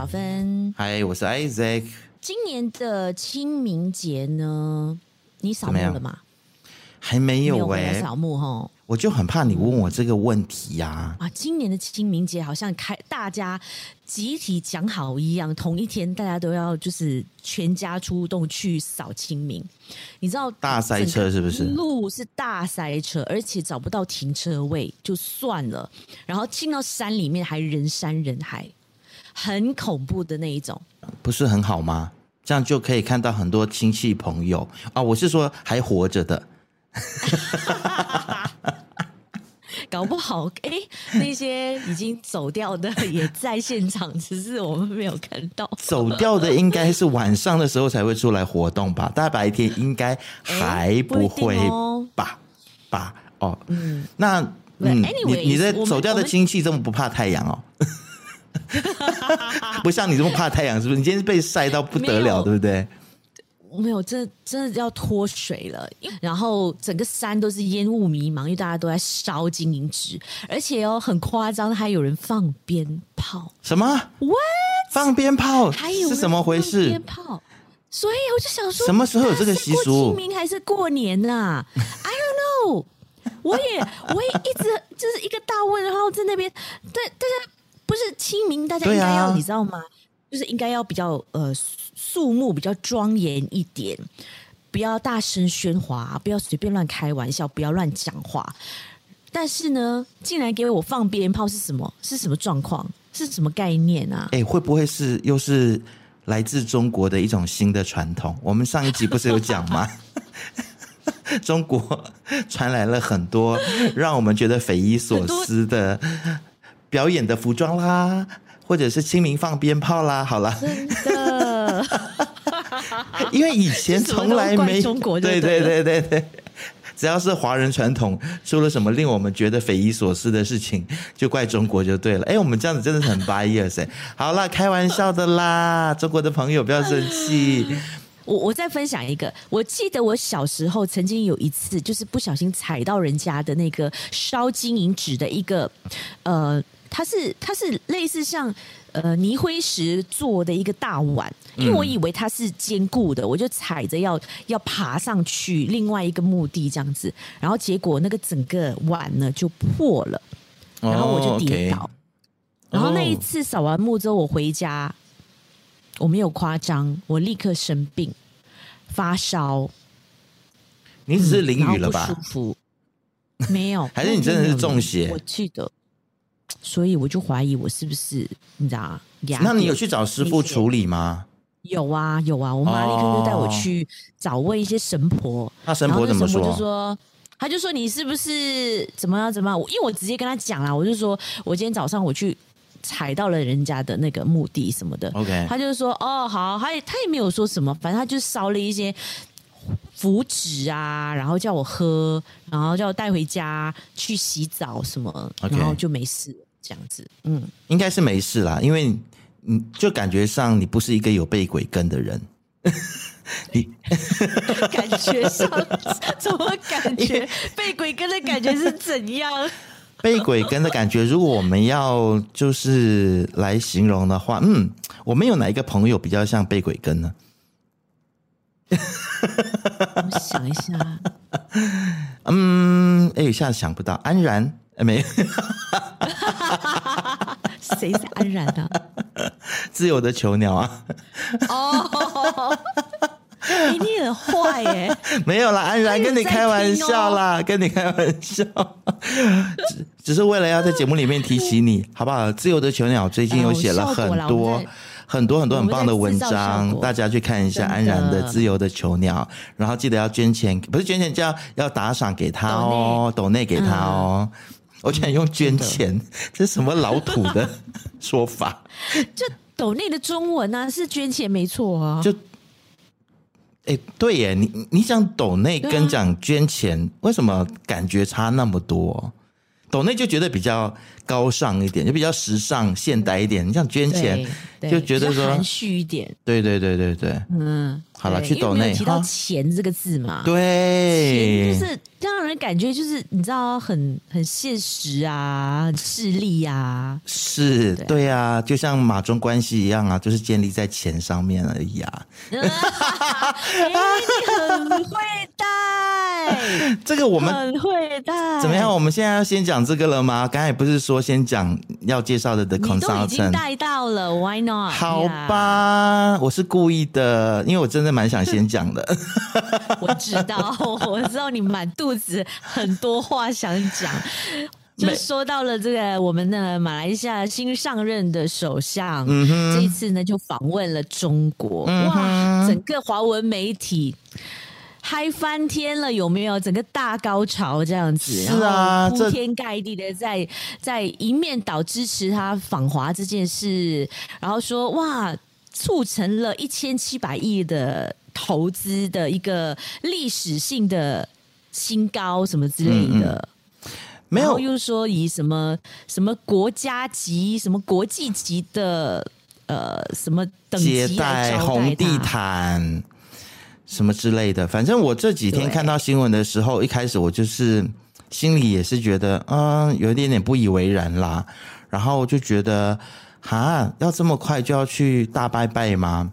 [0.00, 1.84] 小芬，嗨，我是 Isaac。
[2.22, 4.98] 今年的清明节呢，
[5.42, 6.20] 你扫墓了吗？
[6.98, 8.70] 还没有哎、欸，扫墓哈。
[8.86, 11.16] 我就很怕你问我这个问题呀、啊。
[11.26, 13.60] 啊，今年的清明节好像开大家
[14.06, 19.62] 集体讲好一样，同一天大家都要就是全家出动去扫清明。
[20.20, 21.64] 你知道大塞车是不是？
[21.64, 25.90] 路是大塞车，而且找不到停车位就算了，
[26.24, 28.66] 然后进到山里面还人山人海，
[29.34, 30.80] 很恐怖的那一种。
[31.22, 32.12] 不是很好吗？
[32.44, 35.02] 这样就可以看到很多亲戚朋友啊。
[35.02, 36.42] 我是说还活着的。
[39.88, 40.72] 搞不好，哎，
[41.14, 45.68] 那些已经走掉的也在现场，只是我们没有看到。
[45.78, 49.10] 走掉的应该是晚上的时候才会出来活动吧？
[49.14, 51.56] 大白天应该还不会
[52.14, 52.38] 吧？
[52.88, 53.14] 吧？
[53.38, 54.40] 哦，嗯，那
[54.78, 57.58] 嗯，anyway, 你你的走掉的亲戚这么不怕太阳哦？
[59.82, 60.98] 不像你这么怕太阳，是不是？
[60.98, 62.86] 你今天被晒到不得了，对不对？
[63.72, 65.88] 没有，这真的要脱水了。
[66.20, 73.52] 然后整个山都是烟雾迷茫，因为大家都在烧金银纸，而且哦很夸张，还有人放鞭炮。
[73.62, 73.86] 什么
[74.18, 74.36] ？What？
[74.90, 75.70] 放鞭炮？
[75.70, 76.88] 还有是怎么回事？
[76.88, 77.40] 鞭炮。
[77.92, 80.08] 所以我就想说，什么时候有这个习俗？
[80.08, 82.84] 清明还是过年啊？I don't know。
[83.42, 83.78] 我也
[84.14, 84.64] 我也一直
[84.96, 86.50] 就是一个大问号，然后在那边。
[86.92, 87.52] 对，大家
[87.90, 89.82] 不是清明，大家应该要、啊、你知道吗？
[90.30, 91.52] 就是应该要比较呃。
[92.02, 93.96] 肃穆比较庄严一点，
[94.70, 98.56] 不要大声喧哗，不要随便乱开玩笑，不要乱讲话。
[99.30, 101.92] 但是呢，竟然给我放鞭炮是什么？
[102.02, 102.84] 是什么状况？
[103.12, 104.28] 是什么概念啊？
[104.32, 105.80] 哎、欸，会不会是又是
[106.24, 108.36] 来自中国的一种新的传统？
[108.42, 109.86] 我们上一集不是有讲吗？
[111.42, 112.02] 中国
[112.48, 113.58] 传来了很多
[113.94, 116.00] 让我们觉得匪夷所思的
[116.90, 118.26] 表演的服装啦，
[118.66, 120.22] 或者是清明放鞭炮啦。
[120.22, 121.86] 好了，真的。
[123.32, 126.24] 因为以前从来没中国，对对对对对，
[126.96, 130.86] 只要是华人传统出了什么令我们觉得匪夷所思的事情，
[131.16, 132.24] 就怪中国就对了。
[132.24, 133.86] 哎，我们这样子真的是很 bias。
[134.16, 137.66] 好啦，开玩笑的啦，中国的朋友不要生气。
[138.24, 145.70] 我我再分享一个，我记得我小时候曾经有一次，就是不小心踩到人家的那个烧金银纸的一个，
[146.22, 148.54] 呃，它是它是类似像。
[148.92, 160.20] 呃，泥灰石做的一个大碗，因为我以为它是坚固的，嗯、我就踩着要要爬上去另外一个墓地这样子，然后结果那个整个碗呢就破了，
[160.80, 161.88] 然后我就跌倒，
[162.68, 164.92] 然后那一次扫完墓之后，我回家，
[165.98, 168.12] 我没有夸张，我立刻生病
[168.88, 169.70] 发烧，
[171.04, 172.06] 你只是淋雨了吧？
[172.08, 172.56] 嗯、不舒服，
[173.48, 175.08] 没有， 还是你真的是中邪？
[175.12, 175.70] 我记得。
[176.62, 178.28] 所以我就怀疑我是不是
[178.58, 179.00] 你知道？
[179.42, 181.24] 那你有去找师傅处理吗？
[181.62, 183.86] 有啊有啊，我妈立刻就带我去
[184.18, 185.52] 找问一些神婆。
[185.66, 186.42] 那神婆怎么说？
[186.42, 186.98] 就说
[187.38, 189.58] 他就说你是不是怎么样怎么样？
[189.68, 192.36] 因为我直接跟他讲了，我就说我今天早上我去
[192.82, 195.10] 踩到了人家的那个墓地什么的。
[195.14, 198.94] OK，他就说哦好，他也他也没有说什么，反正他就烧了一些
[199.94, 205.56] 符纸啊，然后叫我喝，然后叫我带回家去洗澡什么，okay.
[205.56, 206.34] 然后就没事。
[206.62, 208.94] 这样子，嗯，应该是没事啦，因为
[209.40, 212.20] 你就感觉上你不是一个有被鬼跟的人，
[213.50, 213.66] 你
[214.70, 215.48] 感觉上
[216.18, 217.26] 怎么感觉
[217.56, 219.32] 被鬼跟的感觉是怎样？
[220.02, 224.70] 被鬼跟的感觉，如果我们要就是来形容的话，嗯，
[225.04, 227.12] 我们有哪一个朋友比较像被鬼跟呢？
[228.70, 230.72] 我想一下，
[232.26, 234.56] 嗯，哎，一下子想不到，安然。
[234.76, 235.04] 哎没，
[237.60, 238.68] 谁是安然啊？
[239.70, 240.82] 自由的囚鸟啊！
[241.50, 242.56] 哦，
[243.78, 244.96] 你很坏耶！
[245.26, 248.42] 没有啦，安然跟你开玩笑啦，跟你开玩笑，
[249.68, 252.32] 只只是为了要在节目里面提醒你，好不好？
[252.32, 254.62] 自由的囚鸟最近有写了很多
[255.10, 264.30] 很多很多很棒的文章，大家去看一下安然的《自由的囚鸟》，然后记得要捐钱，不是捐钱，叫要打赏给他哦，抖内给他哦。
[264.82, 266.00] 我竟然用捐钱，嗯、
[266.32, 267.50] 这是什么老土的
[267.98, 268.62] 说法？
[269.16, 269.26] 就
[269.56, 272.00] 抖内的中文呢、啊，是捐钱没错啊。
[272.00, 272.14] 就，
[273.66, 279.12] 哎，对耶，你你讲抖内跟讲捐钱、啊，为什么感觉差那么多？
[279.70, 280.74] 抖内就觉得比较
[281.06, 283.46] 高尚一点，就比较时尚现代一点。
[283.46, 284.26] 你像捐钱，
[284.62, 286.14] 就觉得说含蓄一点。
[286.24, 297.00] 对对对对对，嗯，好了，去抖内提到钱这个字嘛，对，钱就是让感觉就是你知道很很现实啊，很势利啊。
[297.06, 302.02] 是，对啊，就像马中关系一样啊，就是建立在钱上面而已啊。
[302.30, 302.40] 欸、
[303.68, 303.74] 你
[304.38, 304.96] 很会
[305.36, 305.46] 带，
[306.84, 308.40] 这个我们很会带。
[308.40, 308.72] 怎么样？
[308.72, 310.28] 我们现在要先讲这个了吗？
[310.28, 312.70] 刚才不是说先讲要介绍的 The Consultant？
[312.72, 314.72] 你都已经带到了，Why not？
[314.72, 318.96] 好吧，我是故意的，因为我真的蛮想先讲的。
[319.80, 320.56] 我知道，
[320.86, 323.92] 我知道你满肚子很多话想讲，
[324.78, 333.94] 就说到了这个我们的马来西亚新上任的首相，嗯、这一次呢就访问了中国，嗯、哇，整个华文媒体
[334.80, 336.40] 嗨翻天了，有没有？
[336.40, 340.26] 整个大高潮这样子，是啊，铺天盖地的在
[340.60, 343.88] 在一面倒支持他访华这件事，
[344.20, 345.14] 然后说哇，
[345.52, 347.94] 促成了一千七百亿的。
[348.12, 351.08] 投资的一个历史性的
[351.52, 353.28] 新高，什么之类的，
[353.64, 353.70] 嗯嗯、
[354.08, 355.56] 没有，又说以什么
[355.86, 359.06] 什么国家级、什么国际级的
[359.46, 362.82] 呃什么等级接待红地毯
[363.66, 364.46] 什么之类的。
[364.46, 367.64] 反正我这几天看到新闻的时候，一开始我就是
[368.10, 371.24] 心里也是觉得，嗯，有一点点不以为然啦。
[371.68, 372.76] 然后就觉得，
[373.20, 376.12] 哈，要这么快就要去大拜拜吗？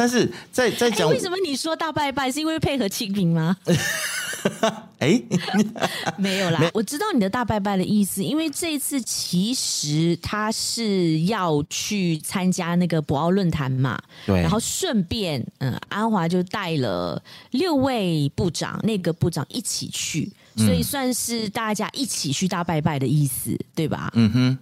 [0.00, 3.54] 但是在在讲、欸，为什么你说大拜拜是因为配合清明吗？
[4.98, 5.24] 哎、欸，
[6.16, 24.10] 没有啦，没我知道你的大拜拜的意思，因为这一次其实他是要去参加那个博鳌论坛嘛，对，然后顺便，嗯，安华就带了六位部长，那个部长一起去，所以算是大家一起去大拜拜的意思，对吧？
[24.14, 24.58] 嗯哼，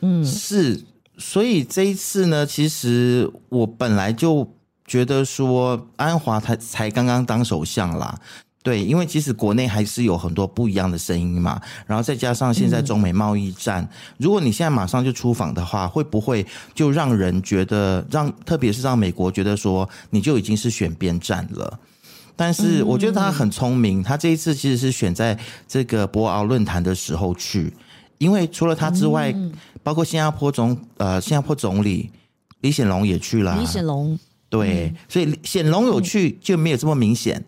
[0.00, 0.80] 嗯，是。
[1.18, 4.46] 所以这一次呢，其实我本来就
[4.84, 8.18] 觉得说，安华他才刚刚当首相啦，
[8.62, 21.78] 对，因为其实国内还是有很多不一样的声音嘛，然后再加上现在中美贸易战，如果你现在马上就出访的话，会不会就让人觉得让，特别是让美国觉得说，你就已经是选边站了？
[22.36, 27.72] 但是我觉得他很聪明，他这一次其实是选在这个博鳌论坛的时候去。
[28.18, 29.52] 因为除了他之外，嗯、
[29.82, 32.10] 包括新加坡总呃新加坡总理
[32.60, 33.58] 李显龙也去了。
[33.58, 34.18] 李显龙
[34.48, 37.44] 对，嗯、所以显龙有去就没有这么明显。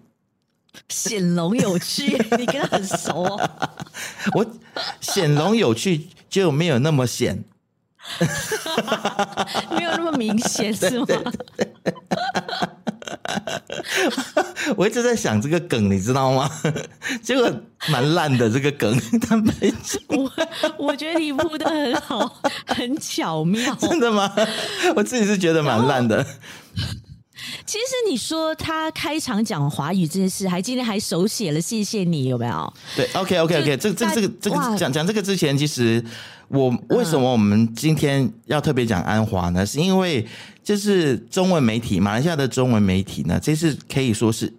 [0.89, 3.51] 显龙有去， 你跟他很熟哦。
[4.35, 4.47] 我
[5.01, 7.43] 显龙有去就没有那么显，
[9.75, 11.07] 没有那么明显是吗？
[11.07, 11.17] 对
[11.57, 11.95] 对对
[14.77, 16.51] 我一直在想这个梗，你知道吗？
[17.23, 17.51] 结果
[17.89, 19.53] 蛮烂的这个梗， 他没
[20.09, 20.31] 我
[20.79, 23.75] 我觉得你铺的很好，很巧妙。
[23.77, 24.33] 真的吗？
[24.97, 26.25] 我自己是觉得蛮烂的。
[27.65, 32.73] 其实你说他开场讲华语这件事，还今天还手写了谢谢你，有没有？
[32.97, 36.03] 对，OK OK OK，这这这个这个讲讲这个之前，其实
[36.49, 39.65] 我为什么我们今天要特别讲安华呢？
[39.65, 40.27] 是因为。
[40.69, 44.53] 就是中文媒体，马来西亚的中文媒体呢，这次可以说是，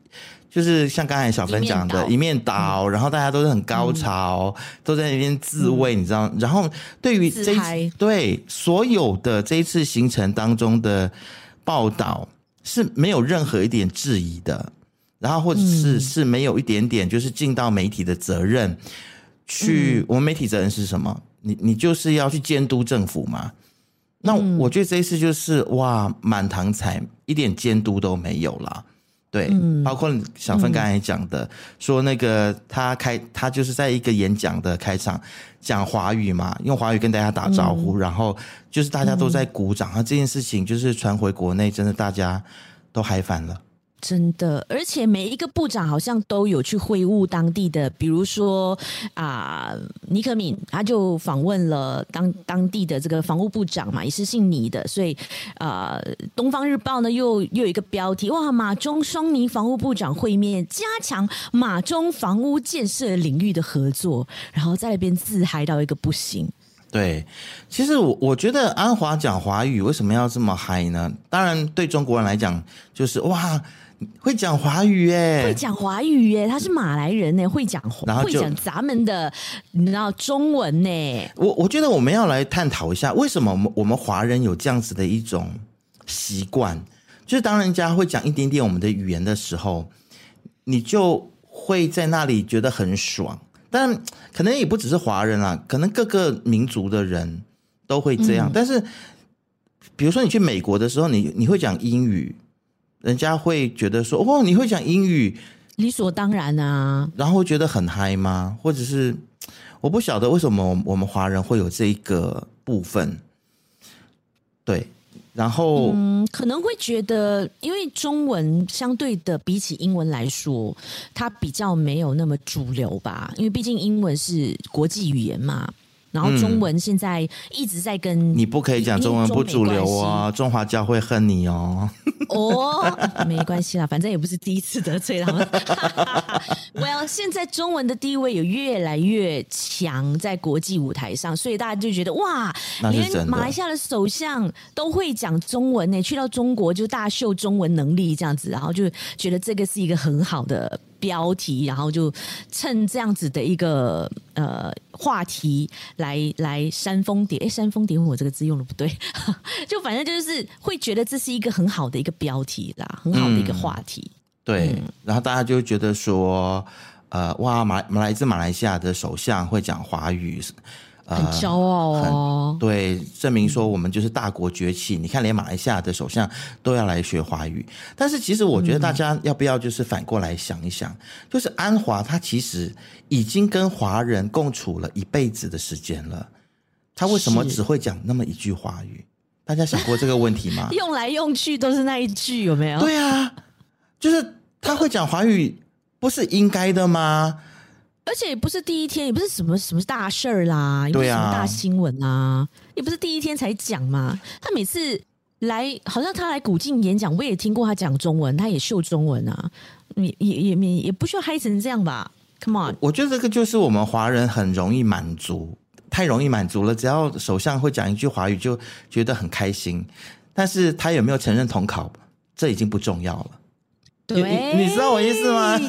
[0.50, 6.34] 就是像刚才小芬讲的，一面倒，嗯、然后大家都是很高潮，嗯、都在那边自慰，嗯、你知道？
[6.40, 6.68] 然后
[7.00, 7.56] 对于这
[7.96, 11.12] 对所有的这一次行程当中的
[11.64, 12.28] 报道
[12.64, 14.74] 是没有任何一点质疑的，
[15.20, 18.75] 然后或者是、嗯、是没有一点点就是尽到媒体的责任，
[19.46, 21.22] 去、嗯、我们媒体责任是什么？
[21.44, 23.51] 你你就是要去监督政府嘛。
[24.22, 28.84] 那我觉得这一次就是哇，满堂彩，一点监督都没有啦。
[29.32, 35.22] 对，嗯、包括小芬刚才讲的，嗯、说那个他开他就是在一个演讲的开场
[35.62, 38.36] 讲华语嘛，用华语跟大家打招呼，嗯、然后
[38.72, 42.42] 就是大家都在鼓掌，那、嗯、这件事情就是传回国内，真的大家
[42.92, 43.56] 都嗨翻了。
[44.01, 48.77] 真的，而且每一个部长好像都有去会晤当地的，比如说
[49.13, 49.75] 啊，
[50.08, 55.15] 尼可敏他就访问了当当地的这个防务部长嘛，也是姓尼的，所以
[55.56, 56.00] 啊，
[56.36, 66.50] 《东方日报》呢又又有一个标题哇，马中双尼防务部长会面，加强马中房屋建设领域的合作，然后在那边自嗨到一个不行。
[66.89, 67.25] 对，
[67.68, 71.12] 其实我我觉得安华讲华语为什么要这么嗨呢？
[71.29, 72.63] 当然对中国人来讲
[72.94, 73.62] 就是哇。
[74.20, 79.32] 会讲华语耶，会讲华语耶，他是马来人呢，会讲然后会讲咱们的，
[79.72, 81.29] 你知道中文呢。
[81.36, 85.50] 我我觉得我们要来探讨一下，为什么我们我们华人有这样子的一种
[86.06, 86.82] 习惯，
[87.25, 89.89] 就是当人家会讲一点点我们的语言的时候，
[90.63, 93.39] 你就会在那里觉得很爽。
[93.70, 94.01] 但
[94.34, 97.44] 可能也不只是华人啦，可能各个民族的人
[97.86, 98.50] 都会这样。
[98.50, 98.82] 嗯、但是，
[99.96, 102.36] 比如说你去美国的时候，你你会讲英语。
[103.01, 105.38] 人家会觉得说：“哦，你会讲英语，
[105.77, 107.10] 理所当然啊。
[107.15, 108.58] 然后觉得很嗨吗？
[108.62, 109.15] 或者是
[109.82, 113.20] 我不晓得为什么我们华人会有这一个部分？
[114.63, 114.88] 对。
[115.32, 120.75] 然后，嗯，可能会觉得，因为中文相对的比起英文来说，
[121.13, 123.34] 它比较没有那么主流吧。
[123.38, 125.72] 因为毕竟英文是国际语言嘛。
[126.12, 131.89] 然后中文现在一直在跟你不可以讲中文不主流哦，中华教会恨你哦。
[132.30, 135.48] 哦，没关系啦，反正也不是第一次得罪他们。
[136.74, 142.54] Well，现在中文的地位有越来越强，在国际舞台上，所以大家就觉得哇，
[142.92, 150.80] 连马来西亚的首相都会讲中文呢，去到中国就大秀中文能力这样子，然后就觉得这个是一个很好的。
[151.00, 152.12] 标题，然后就
[152.51, 158.88] 趁这样子的一个呃话题来来煽风点，哎，煽风点火这个字用的不对，
[159.68, 164.12] 就反正就是会觉得这是一个很好的一个标题啦，很好的一个话题。
[164.12, 166.65] 嗯、对、嗯，然后大家就觉得说，
[167.10, 170.41] 呃，哇，马来自马来西亚的首相会讲华语。
[171.10, 174.96] 很骄傲哦，对，证明说我们就是大国崛起。
[174.98, 175.04] 嗯。
[175.04, 176.30] 你看，连马来西亚的首相
[176.62, 177.66] 都要来学华语。
[177.96, 180.98] 但是，其实我觉得大家要不要就是反过来想一想，嗯、
[181.30, 182.74] 就是安华他其实
[183.08, 186.28] 已经跟华人共处了一辈子的时间了，
[186.94, 189.06] 他为什么只会讲那么一句华语？
[189.46, 190.70] 大家想过这个问题吗？
[190.74, 192.80] 用来用去都是那一句，有没有？
[192.80, 193.34] 对啊，
[194.00, 195.63] 就是他会讲华语，
[196.00, 197.39] 不是应该的吗？
[198.10, 204.20] 而且也不是第一天，也不是什么什么大事儿啦，也不是什么大新闻啊，也不是第一天才讲嘛。
[204.42, 205.00] 他每次
[205.39, 209.51] 来，好像他来古晋演讲，我也听过他讲中文，他也秀中文啊，
[209.96, 212.12] 也也也也也不需要嗨成这样吧
[212.42, 215.56] ？Come on，我觉得这个就是我们华人很容易满足，
[215.92, 216.74] 太容易满足了。
[216.74, 219.86] 只要首相会讲一句华语，就觉得很开心。
[220.34, 221.92] 但是他有没有承认统考，
[222.36, 223.32] 这已经不重要了。
[224.08, 225.60] 对，你，你知道我意思吗？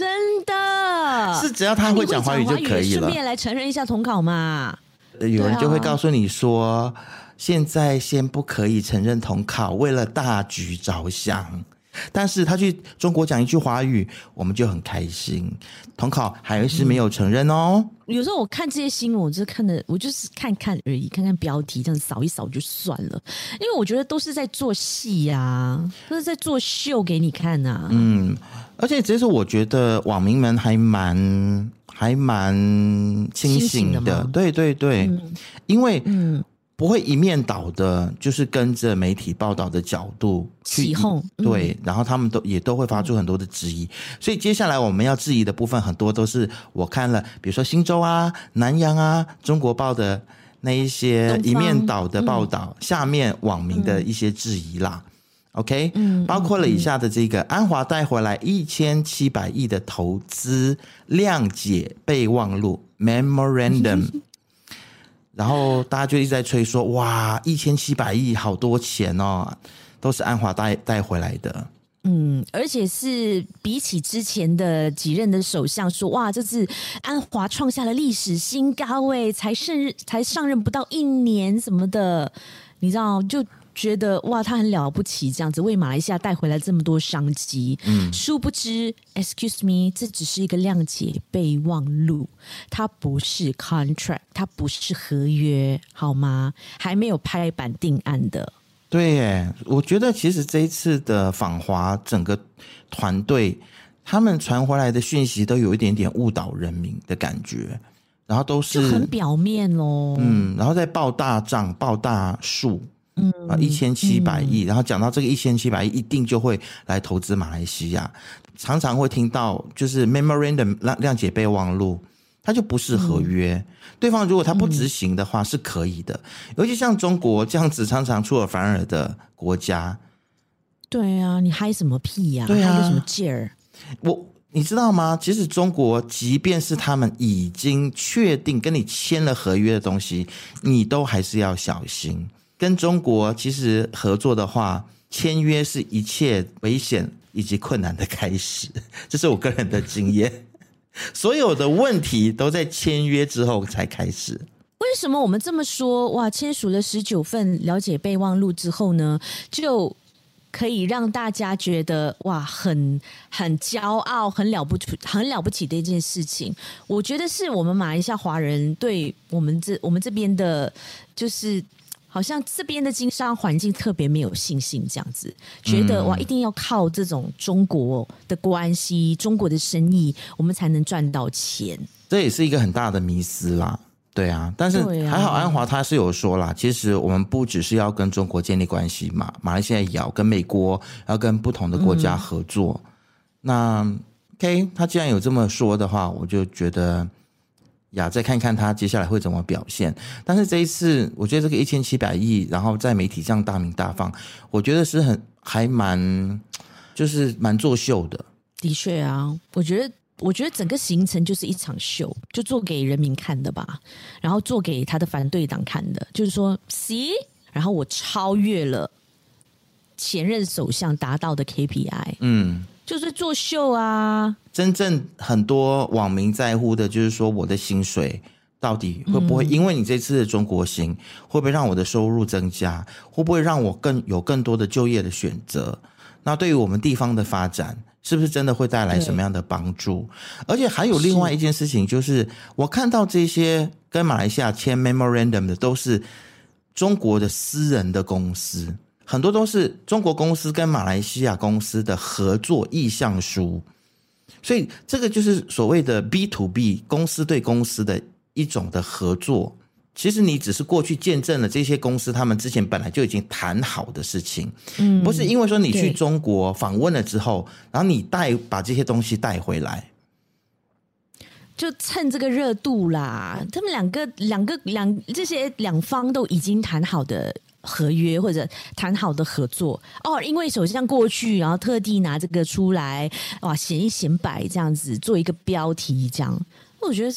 [0.00, 3.00] 真的是只要他会讲华语就可以了。
[3.00, 4.74] 顺便来承认一下统考嘛。
[5.20, 6.94] 有人就会告诉你说，
[7.36, 11.62] 现在先不可以承认统考，为了大局着想。
[12.12, 15.50] 但是他去中国讲一句华语，我们就很开心。
[15.96, 17.84] 统考还是没有承认哦。
[18.06, 23.20] 有时候我看这些新闻，我就是看的，我就是看看而已，看看标题，这样扫一扫就算了。
[23.54, 27.88] 因为我觉得都是在做戏呀、啊，都是在做秀给你看呐、啊。
[27.90, 28.36] 嗯。
[28.76, 32.54] 而且，其实我觉得网民们还蛮还蛮
[33.34, 35.34] 清醒的，醒的对对对，嗯、
[35.66, 36.02] 因为
[36.80, 43.86] 不会一面倒的，就是跟着媒体报道的角度去起哄，对、嗯，然后他们都也都会发出很多的质疑，
[44.18, 50.22] 所以接下来我们要质疑的部分很多都是我看了，比如说《新洲》啊、南洋啊、中国报的
[50.62, 55.04] 那一些一面倒的报道，嗯、下面网民的一些质疑啦。
[55.52, 60.78] OK，嗯，包括了以下的这个安华带回来一千七百亿的投资
[61.10, 64.08] 谅解备忘录 Memorandum，
[65.34, 69.46] 然后大家就一直在吹说，哇，一千七百亿好多钱哦，
[70.00, 71.66] 都是安华带带回来的。
[72.04, 76.66] 嗯，而且是比起之前的几任的首相说，哇，这次
[77.02, 82.32] 安华创下了历史新高，位，才上任才上任不到一年什么的，
[82.80, 83.44] 你知道就。
[83.74, 87.78] 觉得哇，他很了不起，这样子为马来西亚带回来这么多商机。
[87.86, 92.28] 嗯，殊不知，excuse me，这只是一个谅解备忘录，
[92.68, 96.52] 它不是 contract，它不是合约，好吗？
[96.78, 98.52] 还没有拍板定案的。
[98.88, 102.38] 对耶，我觉得其实这一次的访华，整个
[102.90, 103.56] 团队
[104.04, 107.78] 他们传回来的讯息都有一点点误导人民的感觉，
[108.26, 110.16] 然后都是很表面哦。
[110.18, 112.82] 嗯，然后再报大账、报大数。
[113.20, 118.10] 嗯啊，一千七百亿，然后讲到这个一千七百亿，一定就会来投资马来西亚。
[118.56, 121.98] 常常会听到就是 memorandum 谅谅解备忘录，
[122.42, 123.54] 它就不是合约。
[123.54, 123.64] 嗯、
[123.98, 126.18] 对方如果他不执行的话，是可以的。
[126.56, 129.98] 尤其像中国这样子常常出尔反尔的国家，
[130.88, 132.46] 对啊，你嗨什么屁呀？
[132.46, 133.52] 对啊，嗨个什么劲儿？
[134.00, 135.16] 我你知道吗？
[135.18, 140.26] 其实中国即便是他们已经确定跟你签了合约的东西，
[140.62, 142.28] 你都还是要小心。
[142.60, 148.68] 跟中国其实合作的话，签约是一切危险以及困难的开始，
[149.08, 150.44] 这是我个人的经验。
[151.14, 154.38] 所有的问题都在签约之后才开始。
[154.80, 156.10] 为什么我们这么说？
[156.10, 159.18] 哇，签署了十九份了解备忘录之后呢，
[159.50, 159.96] 就
[160.52, 163.00] 可以让大家觉得哇，很
[163.30, 166.54] 很骄傲，很了不起，很了不起的一件事情。
[166.86, 170.70] 我觉得是我们马来西亚华人对我们这我们这边的，
[171.16, 171.64] 就是。
[172.12, 181.78] 好像这边的经商环境特别没有信心，这样子觉得哇，一定要靠这种中国的关系、中国的生意，我们才能赚到钱。
[182.08, 183.78] 这也是一个很大的迷思啦，
[184.12, 184.52] 对啊。
[184.56, 192.80] 但是还好，安华他是有说啦，其实我们不只是要跟中国建立关系嘛，马来西亚也要跟美国，要跟不同的国家合作。
[192.84, 192.90] 嗯、
[193.42, 193.96] 那
[194.36, 197.08] OK，他既然有这么说的话，我就觉得。
[197.92, 199.94] 呀，再看看他接下来会怎么表现。
[200.24, 204.12] 但是这一次，我觉得这个一千七百亿，然后在媒体这样大鸣大放，
[204.50, 206.40] 我觉得是很还蛮，
[206.94, 208.24] 就是蛮作秀的。
[208.58, 213.80] 的确啊，我觉得，我觉得整个行程就是一场秀，就做给人民看的吧，
[214.20, 217.10] 然后做给他的反对党看的，就是说，see，
[217.52, 218.90] 然后我超越了
[219.96, 222.64] 前任首相达到的 KPI，嗯。
[222.90, 224.36] 就是作秀啊！
[224.50, 228.20] 真正很多网民在乎的，就是说我的薪水
[228.58, 230.92] 到底会不会因为你这次的中国行，
[231.28, 232.84] 会不会让我的收入增加？
[233.08, 235.78] 会不会让我更有更多的就业的选择？
[236.24, 240.08] 那对于我们地方的发展，是不是真的会带来什么样的帮助？
[240.48, 246.02] 而且还有另外一件事情，就是我看到这些跟马来西亚签 memorandum 的，都是
[246.74, 248.74] 中国的私人的公司。
[249.10, 253.60] 很多都是中国公司跟马来西亚公司的合作意向书，
[254.40, 258.00] 所以这个就是所谓的 B to B 公司对公司的
[258.34, 259.56] 一种的合作。
[259.96, 264.48] 其实你只是过去见证了这些公司他们之前本来就已经谈好的事情，
[264.78, 269.90] 嗯，不是因为说你去中国访问了之后，然后你带把这些东西带回来，
[271.56, 273.44] 就趁这个热度啦。
[273.50, 277.34] 他们两个两个两这些两方都已经谈好的。
[277.62, 279.80] 合约或者谈好的合作。
[280.04, 283.10] 哦，因为首相过去，然后特地拿这个出来
[283.42, 286.40] 哇，显一显摆这样子做一个标题，这样。
[286.80, 287.12] 我觉得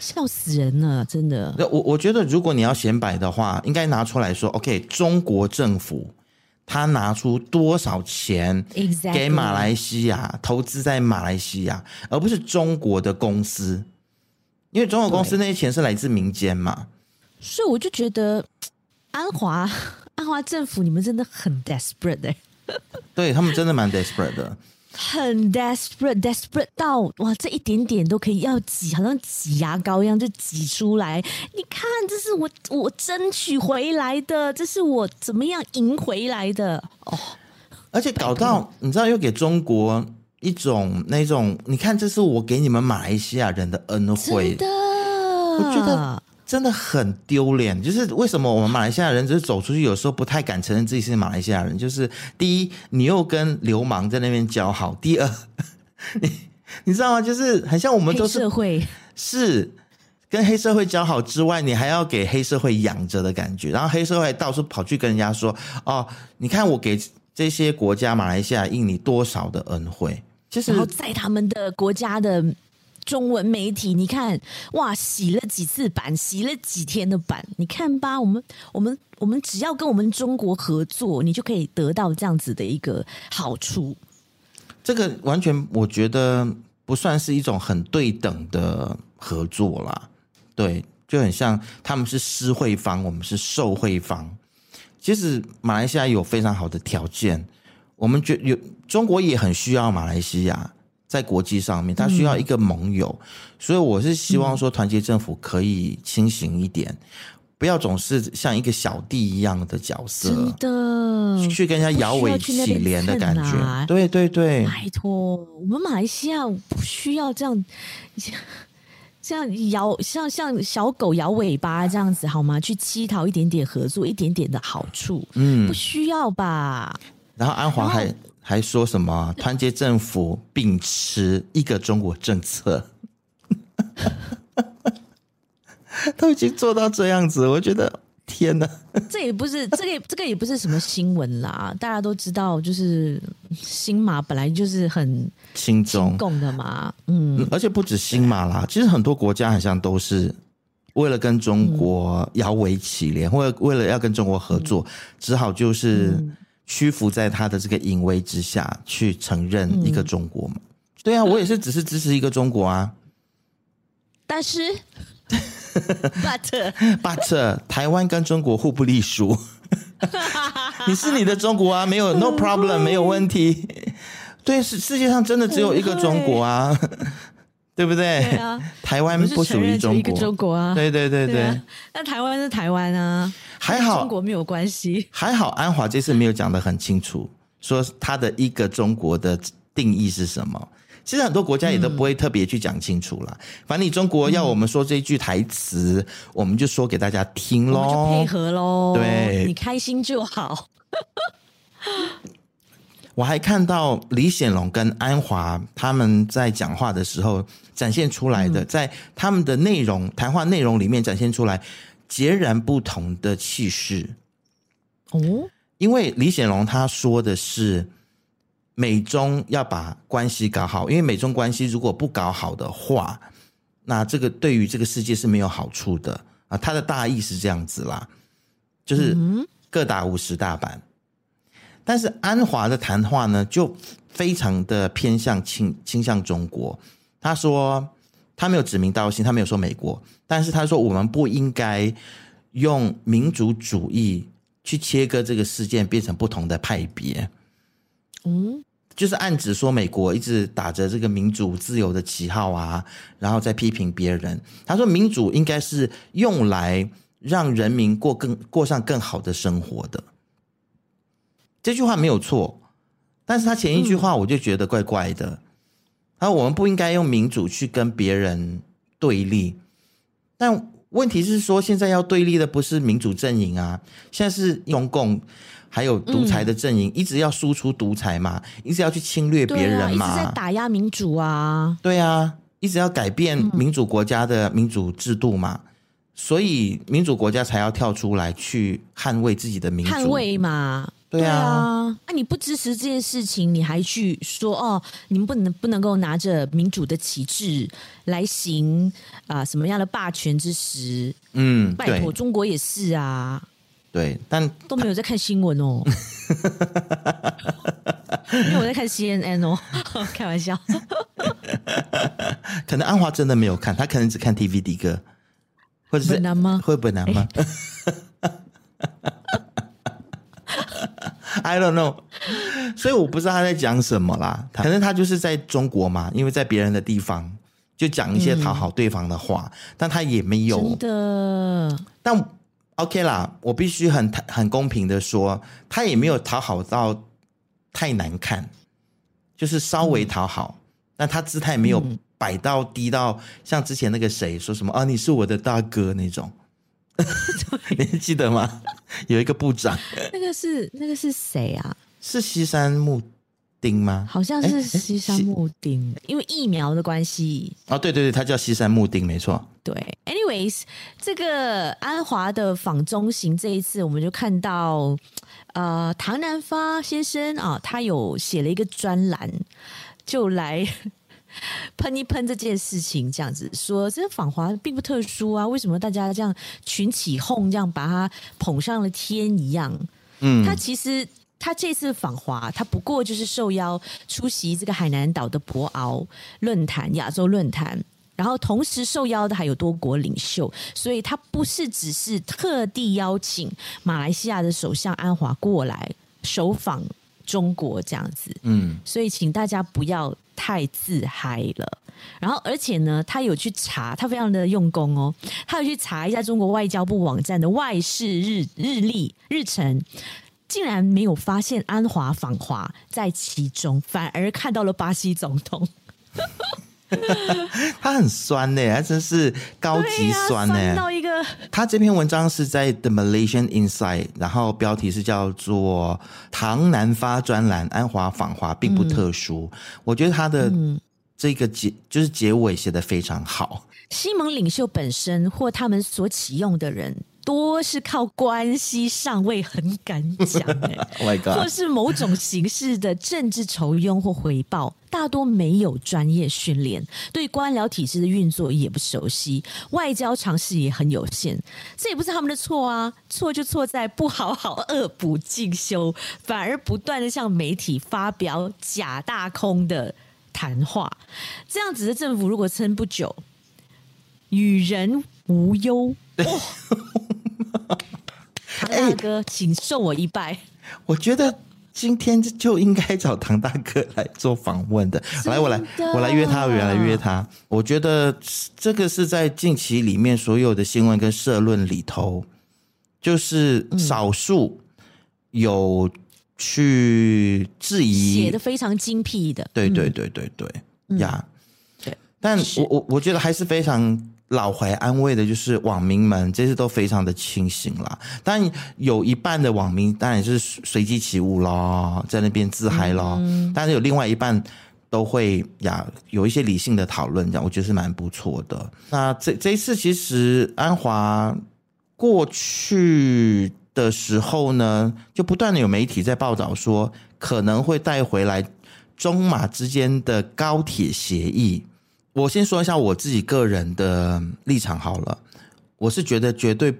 [0.00, 1.54] 笑死人了，真的。
[1.70, 6.14] 我我觉得如果你要显摆的话，应该拿出来说，OK，中国政府
[6.64, 8.64] 他拿出多少钱
[9.12, 13.84] 给马来西亚投资在马来西亚，而不是中国的公司，
[14.70, 16.86] 因为中国公司那些钱是来自民间嘛，
[17.38, 18.44] 所以我就觉得。
[19.10, 19.68] 安华，
[20.16, 22.80] 安华政府，你们真的很 desperate 哎、欸，
[23.14, 24.56] 对他们真的蛮 desperate 的，
[24.92, 31.22] 很 desperate，desperate 到哇，这一点点都可以要挤，好像挤牙膏一样就挤出来。
[31.54, 37.18] 你看，这是我我争取回来的，这是我怎么样赢回来的哦。
[37.90, 40.04] 而且搞到你知道，又给中国
[40.40, 44.74] 一种那种，你看，这是我给你们马来西亚人的恩惠，真的，
[45.58, 46.22] 我觉得。
[46.48, 51.76] 真的很丢脸，就是为什么我们马来西亚人就是走出去，有时候不太敢承认自己是马来西亚人。
[51.76, 55.30] 就是第一，你又跟流氓在那边交好；第二，
[56.22, 56.32] 你
[56.84, 57.20] 你知道吗？
[57.20, 59.70] 就是很像我们都是黑社会，是
[60.30, 63.70] 跟黑社会交好之外，你还要给黑社会养着的感觉。
[63.70, 66.06] 然后黑社会到处跑去跟人家说：“哦，
[66.38, 66.98] 你看我给
[67.34, 72.42] 这些国家马来西亚、印尼多少的恩惠。”就是然后在他们的国家的。
[73.08, 74.38] 中文媒体，你看
[74.72, 83.96] 哇，洗了几次版，洗了几天的版，你看吧，我们我们我们只要跟我们中国合作，你就可以得到这样子的一个好处。
[84.84, 86.46] 这个完全我觉得
[86.84, 90.10] 不算是一种很对等的合作啦，
[90.54, 94.30] 对，就很像他们是施惠方，我们是受惠方。
[95.00, 97.42] 其实马来西亚有非常好的条件，
[97.96, 98.54] 我们觉有
[98.86, 100.70] 中国也很需要马来西亚。
[101.08, 103.26] 在国际上面，他需要一个盟友，嗯、
[103.58, 106.98] 所以我是希望说，团结政府可以清醒一点，嗯、
[107.56, 110.70] 不要总是像一个小弟一样的角色，真
[111.40, 113.86] 的去跟人家摇尾乞怜的感觉。
[113.86, 117.64] 对对对，拜托，我们马来西亚不需要这样，
[119.22, 122.60] 这样摇像像小狗摇尾巴这样子好吗？
[122.60, 126.94] 去乞讨一点点合作，一点点的好处，嗯，不需要吧？
[127.34, 128.14] 然后安华还。
[128.48, 132.82] 还说什么团结政府秉持一个中国政策，
[136.16, 138.66] 都已经做到这样子，我觉得天哪！
[139.10, 150.34] 这也不是这个，这个也不是什么新闻啦，大家都知道，就是新马本来就是很亲中共的嘛，嗯，而且不止新马啦，其实很多国家好像都是
[150.94, 154.86] 为了跟中国摇尾乞怜，或者为了要跟中国合作，
[155.18, 156.18] 只好就是。
[156.70, 160.54] 屈服在他的这个淫威之下去承认一个中国嘛？
[160.58, 160.60] 嗯、
[161.02, 162.92] 对啊，我也是，只是支持一个中国啊。
[164.26, 164.60] 但是，
[166.22, 169.36] but but 台湾跟中国互不隶属。
[170.86, 173.66] 你是你的中国啊，没有 no problem，没有问题。
[174.44, 176.78] 对，世世界上真的只有一个中国啊，
[177.74, 178.20] 对不对？
[178.30, 180.74] 对啊，台湾不属于中国，中国啊。
[180.74, 181.60] 对对对对，
[181.94, 183.32] 那、啊、台湾是台湾啊。
[183.58, 187.28] 还好中国没有关系，还好安华这次没有讲得很清楚，
[187.60, 189.38] 说他的一个中国的
[189.74, 190.68] 定义是什么。
[191.04, 193.34] 其实很多国家也都不会特别去讲清楚啦。
[193.40, 198.92] 嗯、反正你中国要我们说这一句台词，嗯、我们就说给大家听喽，就配合喽。
[198.94, 200.68] 对，你开心就好。
[203.14, 207.44] 我还看到李显龙跟安华他们在讲话的时候
[207.74, 211.58] 展现出来的，在他们的内容谈话内容里面展现出来
[212.08, 214.08] 截然不同的气势。
[215.10, 215.20] 哦，
[215.76, 217.88] 因为李显龙他说的是。
[218.80, 223.20] 美中要把关系搞好，因为美中关系如果不搞好的话，
[223.84, 226.56] 那这个对于这个世界是没有好处的啊。
[226.56, 228.08] 他的大意是这样子啦，
[228.86, 229.16] 就是
[229.68, 230.80] 各打五十大板。
[231.82, 233.76] 但是安华的谈话呢，就
[234.10, 236.78] 非常的偏向倾倾向中国。
[237.20, 237.84] 他说
[238.38, 241.92] 他没有指名道姓，他没有说美国，但是他说我们不应该
[242.52, 244.28] 用民族主义
[244.62, 247.28] 去切割这个事件，变成不同的派别。
[248.24, 248.64] 嗯。
[248.94, 252.84] 就是暗指说美国一直打着这个民主自由的旗号啊，
[253.20, 254.40] 然后再批评别人。
[254.66, 260.02] 他说民主应该是用来让人民过更过上更好的生活的。
[261.62, 262.60] 这句话没有错，
[263.24, 265.40] 但是他前一句话我就觉得怪怪的。
[266.18, 268.60] 他说我们不应该用民主去跟别人
[268.98, 269.56] 对立，
[270.36, 275.20] 但问题是说现在要对立的不是民主阵营啊，现在是中共。
[275.70, 281.76] 还有独裁的阵营、嗯、一直要输出独裁嘛，一直要去侵略别人嘛，啊、一直在打压民主啊。
[281.82, 285.70] 对啊，一直要改变民主国家的民主制度嘛，嗯、
[286.14, 289.92] 所以民主国家才要跳出来去捍卫自己的民主。
[289.92, 291.96] 捍卫嘛，对啊。
[292.06, 297.68] 那、你不支持这件事情，你还去说哦，你们不能不能够拿着民主的旗帜
[298.04, 298.92] 来行
[299.26, 301.14] 啊、呃、什么样的霸权之实？
[301.32, 303.42] 嗯，拜托，中国也是啊。
[303.90, 305.82] 对，但都没有在看新闻哦，
[308.32, 309.58] 因为我在看 CNN 哦，
[310.12, 310.58] 开玩笑。
[312.66, 315.00] 可能安华真的没有看，他可能只看 TVD 哥，
[315.88, 316.60] 或者是难吗？
[316.62, 317.26] 会不难吗
[321.42, 321.96] ？I don't know，
[322.76, 324.48] 所以我不知道他在讲什么啦。
[324.52, 327.30] 可能他就是在中国嘛，因为在别人的地方
[327.76, 332.28] 就讲一些讨好对方的话，嗯、但他也没有真的，但。
[332.78, 336.96] OK 啦，我必须很很公平的说，他也没有讨好到
[337.72, 338.48] 太难看，
[339.36, 340.62] 就是稍微讨好，嗯、
[340.98, 341.82] 但他姿态没有
[342.16, 346.47] 摆到低到像之前那个谁说什么啊，你是我的大哥那种，对
[347.78, 348.62] 你记得吗？
[349.08, 349.78] 有一个部长，
[350.12, 351.76] 那个是那个是谁啊？
[352.00, 353.02] 是西山木。
[353.60, 354.06] 丁吗？
[354.08, 357.56] 好像是西山木丁，因为疫苗的关系。
[357.66, 359.44] 哦，对对对，他叫西山木丁，没错。
[359.64, 360.62] 对，anyways，
[361.02, 364.96] 这个安华的访中行这一次，我们就看到，
[365.54, 369.28] 呃，唐南发先生啊，他有写了一个专栏，
[370.06, 370.64] 就来
[371.78, 376.34] 喷一喷这件事情，这样子说，这个访华并不特殊啊，为什么大家这样
[376.66, 379.72] 群起哄，这样把他捧上了天一样？
[380.20, 381.08] 嗯，他其实。
[381.40, 386.04] 他这次访华，他不过就是受邀出席这个海南岛的博鳌
[386.40, 387.80] 论坛、亚洲论坛，
[388.16, 393.48] 然后同时受邀的还有多国领袖，所以他不是只是特地邀请
[393.84, 395.88] 马来西亚的首相安华过来
[396.24, 396.82] 首访
[397.24, 398.36] 中国这样子。
[398.42, 401.78] 嗯，所以请大家不要太自嗨了。
[402.20, 405.12] 然后，而且呢，他有去查，他非常的用功哦，
[405.48, 409.82] 他有去查一下中国外交部网站的外事日日历日程。
[410.46, 415.68] 竟然没有发现安华访华在其中，反而看到了巴西总统。
[417.80, 420.54] 他很酸呢，他真是高级酸呢。
[420.54, 421.08] 酸到一个。
[421.50, 429.48] 他这篇文章是在 The Malaysian Insight，然后标题是叫做“唐南发专栏”，安华访华并不特殊。
[429.52, 430.52] 嗯、我觉得他的
[431.16, 433.66] 这个结就是结尾写的非常好。
[433.90, 436.96] 西蒙领袖本身或他们所启用的人。
[437.28, 451.38] 多是靠关系上位，很敢讲哎， oh my God 或是某种形式的政治酬庸或回报，大多没有专业训练，对官僚体制的运作也不熟悉，外交常识也很有限。
[451.76, 459.94] 这也不是他们的错啊，错就错在不好好恶补进修，反而不断的向媒体发表假大空的
[460.32, 460.90] 谈话。
[461.46, 463.14] 这样子的政府如果撑不久，
[464.30, 465.94] 与人无忧。
[466.16, 466.24] 哦
[468.60, 470.38] 唐大哥，请受我一拜。
[470.86, 471.38] 我觉得
[471.72, 475.02] 今天就应该找唐大哥来做访问的。
[475.26, 475.60] 来，我来，
[475.94, 477.26] 我来约他，我来约他。
[477.48, 478.16] 我觉得
[478.56, 482.24] 这个是在近期里面所有的新闻跟社论里头
[483.00, 484.60] 就是少数
[485.30, 485.88] 有
[486.36, 490.48] 去质疑，写的非常精辟的，对对对对对
[490.98, 491.24] 呀，
[491.84, 491.96] 对。
[492.18, 497.98] 但我我我觉得还是非常老怀安慰的，就是网民们这次都非常的清醒啦。
[498.22, 498.38] 但
[498.76, 503.16] 有一半的网民当然是随机起舞咯，在那边自嗨咯。
[503.20, 504.42] 嗯、但是有另外一半
[504.90, 508.70] 都会呀有一些理性的讨论，这样我觉得是蛮不错的。
[508.90, 511.34] 那这这一次其实安华
[511.96, 518.46] 过去的时候呢，就不断的有媒体在报道说可能会带回来
[518.94, 521.64] 中马之间的高铁协议。
[522.12, 525.18] 我先说一下我自己个人的立场好了，
[525.76, 526.76] 我是觉得绝对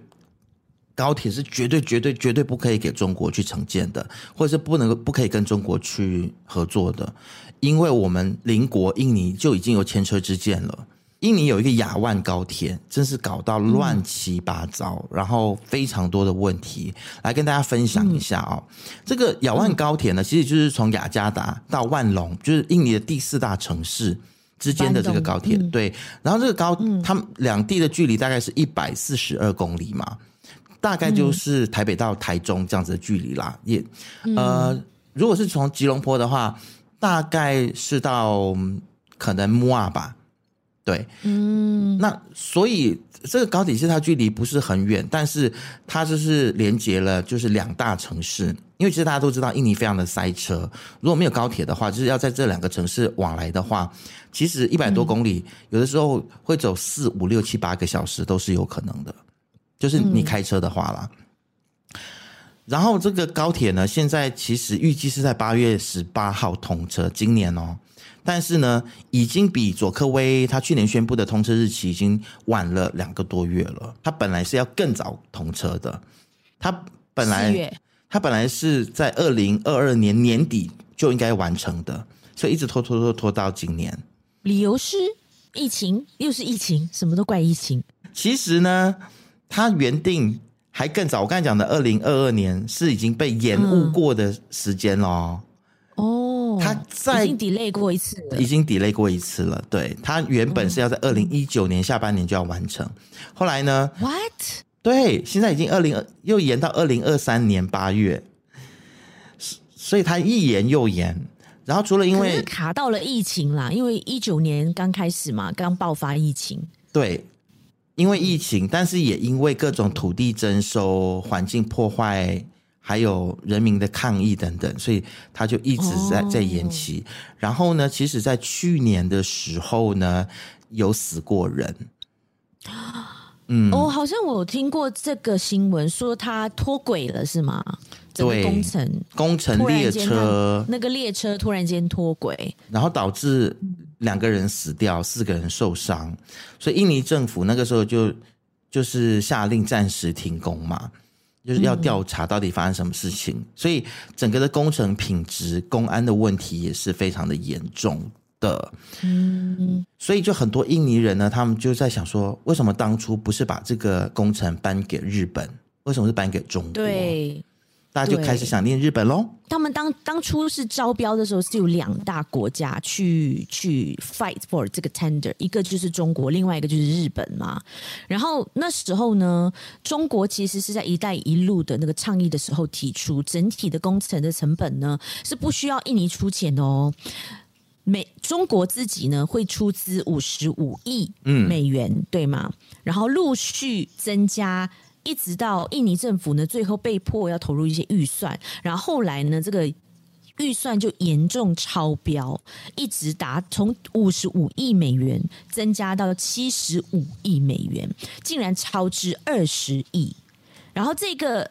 [0.94, 7.14] 高铁是绝对绝对绝对不可以给中国去承建的，或者是不能够不可以跟中国去合作的，
[7.60, 10.86] 因为我们邻国印尼就已经有前车之鉴了。
[11.20, 18.62] 印尼有一个亚万高铁，真是搞到乱七八糟，然后非常多的问题，来跟大家分享一下哦。
[18.68, 24.16] 嗯、这个亚万高铁呢，其实就是从雅加达到万隆，就是印尼的第四大城市。
[24.58, 25.92] 之间的这个高铁，嗯、对，
[26.22, 30.18] 然后这个高，嗯、他们两地的距离大概是一百四十二公里嘛，
[30.80, 33.58] 大概就是台北到台中这样子的距离啦。
[33.64, 33.84] 也，
[34.36, 34.78] 呃，
[35.12, 36.58] 如果是从吉隆坡的话，
[36.98, 38.56] 大概是到
[39.16, 40.16] 可能木啊吧，
[40.88, 45.52] 对，嗯，那所以这个高铁其实它距离不是很远，但是
[45.86, 48.56] 它就是连接了就是两大城市。
[48.78, 50.60] 因为其实大家都知道，印尼非常的塞车。
[51.00, 53.92] 如果没有高铁的话，就是要在这两个城市往来的话，
[54.32, 59.14] 其实一百多公里，有的时候会走四五六七八个小时都是有可能的。
[59.78, 61.10] 就是你开车的话啦。
[62.64, 67.76] 然后这个高铁呢，现在其实预计是在八月十八号通车，今年哦。
[68.24, 73.94] 但是呢，已经比佐科威他去年宣布的通车日期已经晚了两个多月了。
[74.02, 76.00] 他本来是要更早通车的，
[76.58, 77.78] 他本来。
[78.10, 84.02] 他本来是在二零二二年年底就应该完成的，所以一直拖拖拖拖到今年。
[84.44, 84.96] 理由是
[85.52, 87.84] 疫情，又是疫情，什么都怪疫情。
[88.14, 88.96] 其实呢，
[89.46, 95.42] 他原定还更早，我刚才讲的二零二二年是已经被延误过的时间了。
[95.96, 96.27] 哦，
[96.60, 99.62] 它在已经 delay 过一次了，已经 delay 过一次了。
[99.68, 102.88] 对，它原本是要在二零一九年下半年就要完成，
[103.34, 104.64] 后来呢？What？
[104.80, 108.22] 对，现在已经二零二又延到二零二三年八月，
[109.74, 111.26] 所以它一延又延。
[111.64, 116.62] 然后除了因为卡到了疫情啦，因为一九年刚开始嘛，刚爆发疫情。
[116.90, 117.22] 对，
[117.96, 122.42] 因为疫情，但是也因为各种土地征收、环境破坏，
[122.88, 127.04] 还有人民的抗议等等，所以他就一直在在延期。
[127.06, 130.26] 哦、然后呢，其实在去年的时候呢，
[130.70, 131.76] 有死过人。
[133.48, 137.62] 嗯，哦，好像我有听过这个新闻，说他脱轨了，是吗？
[138.14, 139.00] 对，工程。
[139.14, 140.64] 工程列车。
[140.66, 143.54] 那个列车突然间脱轨，然后导致
[143.98, 146.16] 两个人死掉，四个人受伤，
[146.58, 148.10] 所以印尼政府那个时候就
[148.70, 150.90] 就是下令暂时停工嘛，
[151.44, 153.84] 就是要调查到底发生什么事情，嗯、所以
[154.16, 158.10] 整个的工程品质、公安的问题也是非常的严重。
[158.40, 158.72] 的，
[159.02, 165.50] 嗯，所以就很多印尼人呢，他们就在想说，为什么当初不是把这个工程搬给日本？
[165.82, 166.72] 为什么是搬给中国？
[166.72, 167.44] 对，
[167.98, 169.28] 大家就开始想念日本喽。
[169.48, 177.60] 他们当当初是招标的时候，是有两大国家去去 fight for 这个 tender，一个就是中国，另外一个就是日本嘛。
[178.06, 186.92] 然后那时候呢，中国其实是在“一带一路”的那个倡议的时候提出，整体的工程的成本呢是不需要印尼出钱哦。
[187.82, 192.52] 美中国自己呢会出资五十五亿美元，嗯、对吗？
[192.84, 194.70] 然后陆续增加，
[195.08, 199.66] 一直到印尼政府呢最后被迫要投入一些预算，然后后来呢这个
[200.36, 202.38] 预算就严重超标，
[202.76, 205.18] 一直达从五十五亿美元
[205.50, 207.88] 增加到七十五亿美元，
[208.22, 210.14] 竟然超支二十亿，
[210.74, 211.50] 然后这个。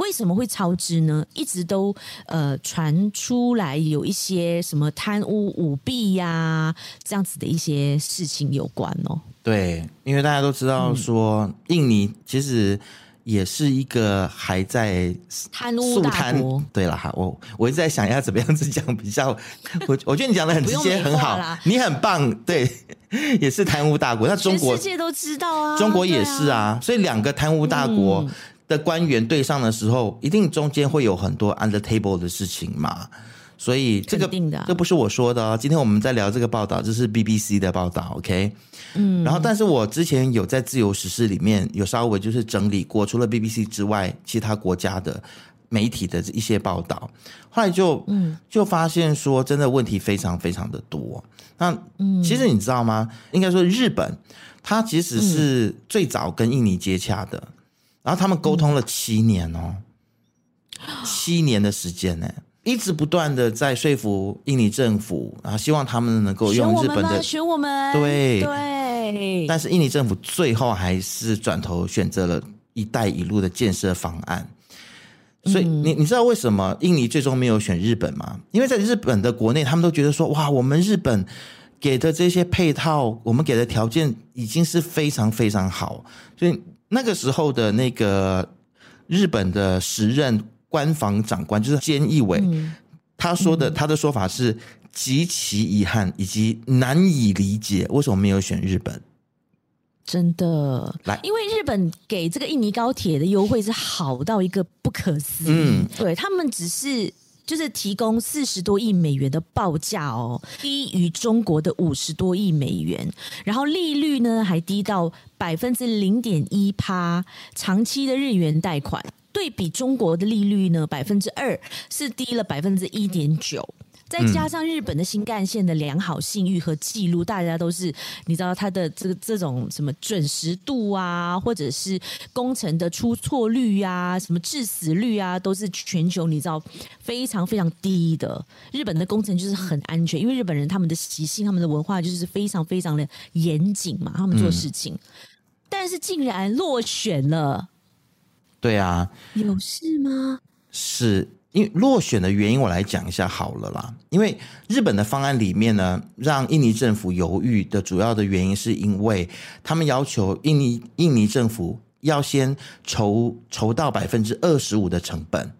[0.00, 1.24] 为什么会超支呢？
[1.34, 1.94] 一直都
[2.26, 9.20] 呃传出来有一些什么贪污舞弊呀、啊、这样子的一些事情有关哦。
[9.42, 12.78] 对，因为大家都知道说，印尼其实
[13.24, 15.14] 也是一个还在
[15.52, 16.62] 贪污大国。
[16.72, 19.36] 对了哈，我我一直在想要怎么样子讲比较，
[19.86, 22.34] 我我觉得你讲的很直接很好，你很棒。
[22.44, 22.68] 对，
[23.40, 28.28] 也是贪污大国，那中国世界都知道啊，中国也是啊，啊所以两个贪污大国。
[28.70, 33.08] 嗯的官员对上的时候，一定中间会有很多 under table 的事情嘛，
[33.58, 34.30] 所以这个
[34.64, 35.58] 这不是我说的哦。
[35.60, 38.52] 今天我们在聊这个报道，这是 BBC 的报道，OK？
[38.94, 45.20] 嗯，然后但是我之前有在自由时事里面有稍微就是整理过，除了 BBC 之外，其他国家的
[45.68, 47.10] 媒体的一些报道，
[47.48, 51.22] 后来就嗯就发现说，真的问题非常非常的多。
[51.58, 53.08] 那嗯，其实你知道吗？
[53.32, 54.16] 应该说日本，
[54.62, 57.42] 它其实是最早跟印尼接洽的，
[58.02, 59.76] 然后他们沟通了七年哦，
[61.04, 62.30] 七年的时间呢。
[62.62, 69.46] 一直不断的在说服印尼政府，然后希望他们能够用日本的选我们，对对。
[69.48, 72.40] 但是印尼政府最后还是转头选择了
[72.74, 74.46] 一带一路的建设方案。
[75.44, 78.38] 所以你你知道为什么印尼最终没有选日本吗？
[78.50, 81.24] 因为在日本的国内，他们都觉得说，哇，我们日本
[81.80, 86.04] 给的这些配套，我们给的条件已经是非常非常好。
[86.38, 88.48] 所以那个时候的那个
[89.06, 90.44] 日本的时任。
[90.72, 92.72] 官房长官就是菅义伟，嗯、
[93.16, 94.56] 他说的他的说法是
[94.92, 99.02] 极其遗憾以及难以理解，为什么没有选日本？
[100.04, 105.48] 真的，来，因为日本给这个印尼高铁的优惠是好到一个不可思议。
[105.48, 107.12] 嗯，对他们只是
[107.50, 113.12] 就是提供四十多亿美元的报价哦，低于中国的五十多亿美元，
[113.44, 117.24] 然后利率呢还低到百分之零点一趴，
[117.56, 119.04] 长期的日元贷款。
[119.32, 121.58] 对比中国的利率呢，百分之二
[121.90, 123.68] 是低了百分之一点九，
[124.10, 127.94] 再加上日本的新干线的良好信誉和记录，大家都是
[128.26, 131.98] 你知道它的这个这种什么准时度啊，或者是
[132.32, 136.60] 工程的出错率啊，什么致死率啊，都是全球你知道
[136.98, 138.44] 非常非常低的。
[138.72, 144.98] 日本的工程就是很安全，因为日本人他们的习性、他们的文化就是非常非常的严谨嘛，他们做事情，
[145.68, 147.68] 但是竟然落选了。
[148.60, 150.40] 对啊，有事吗？
[150.72, 153.94] 是因为落选的原因，我来讲一下好了啦。
[154.10, 159.28] 因为日本的方案里面呢，让印尼政府犹豫的主要的原因，是因为
[159.64, 165.52] 他们要求印尼印尼政府要先筹筹到百分之二十五的成本，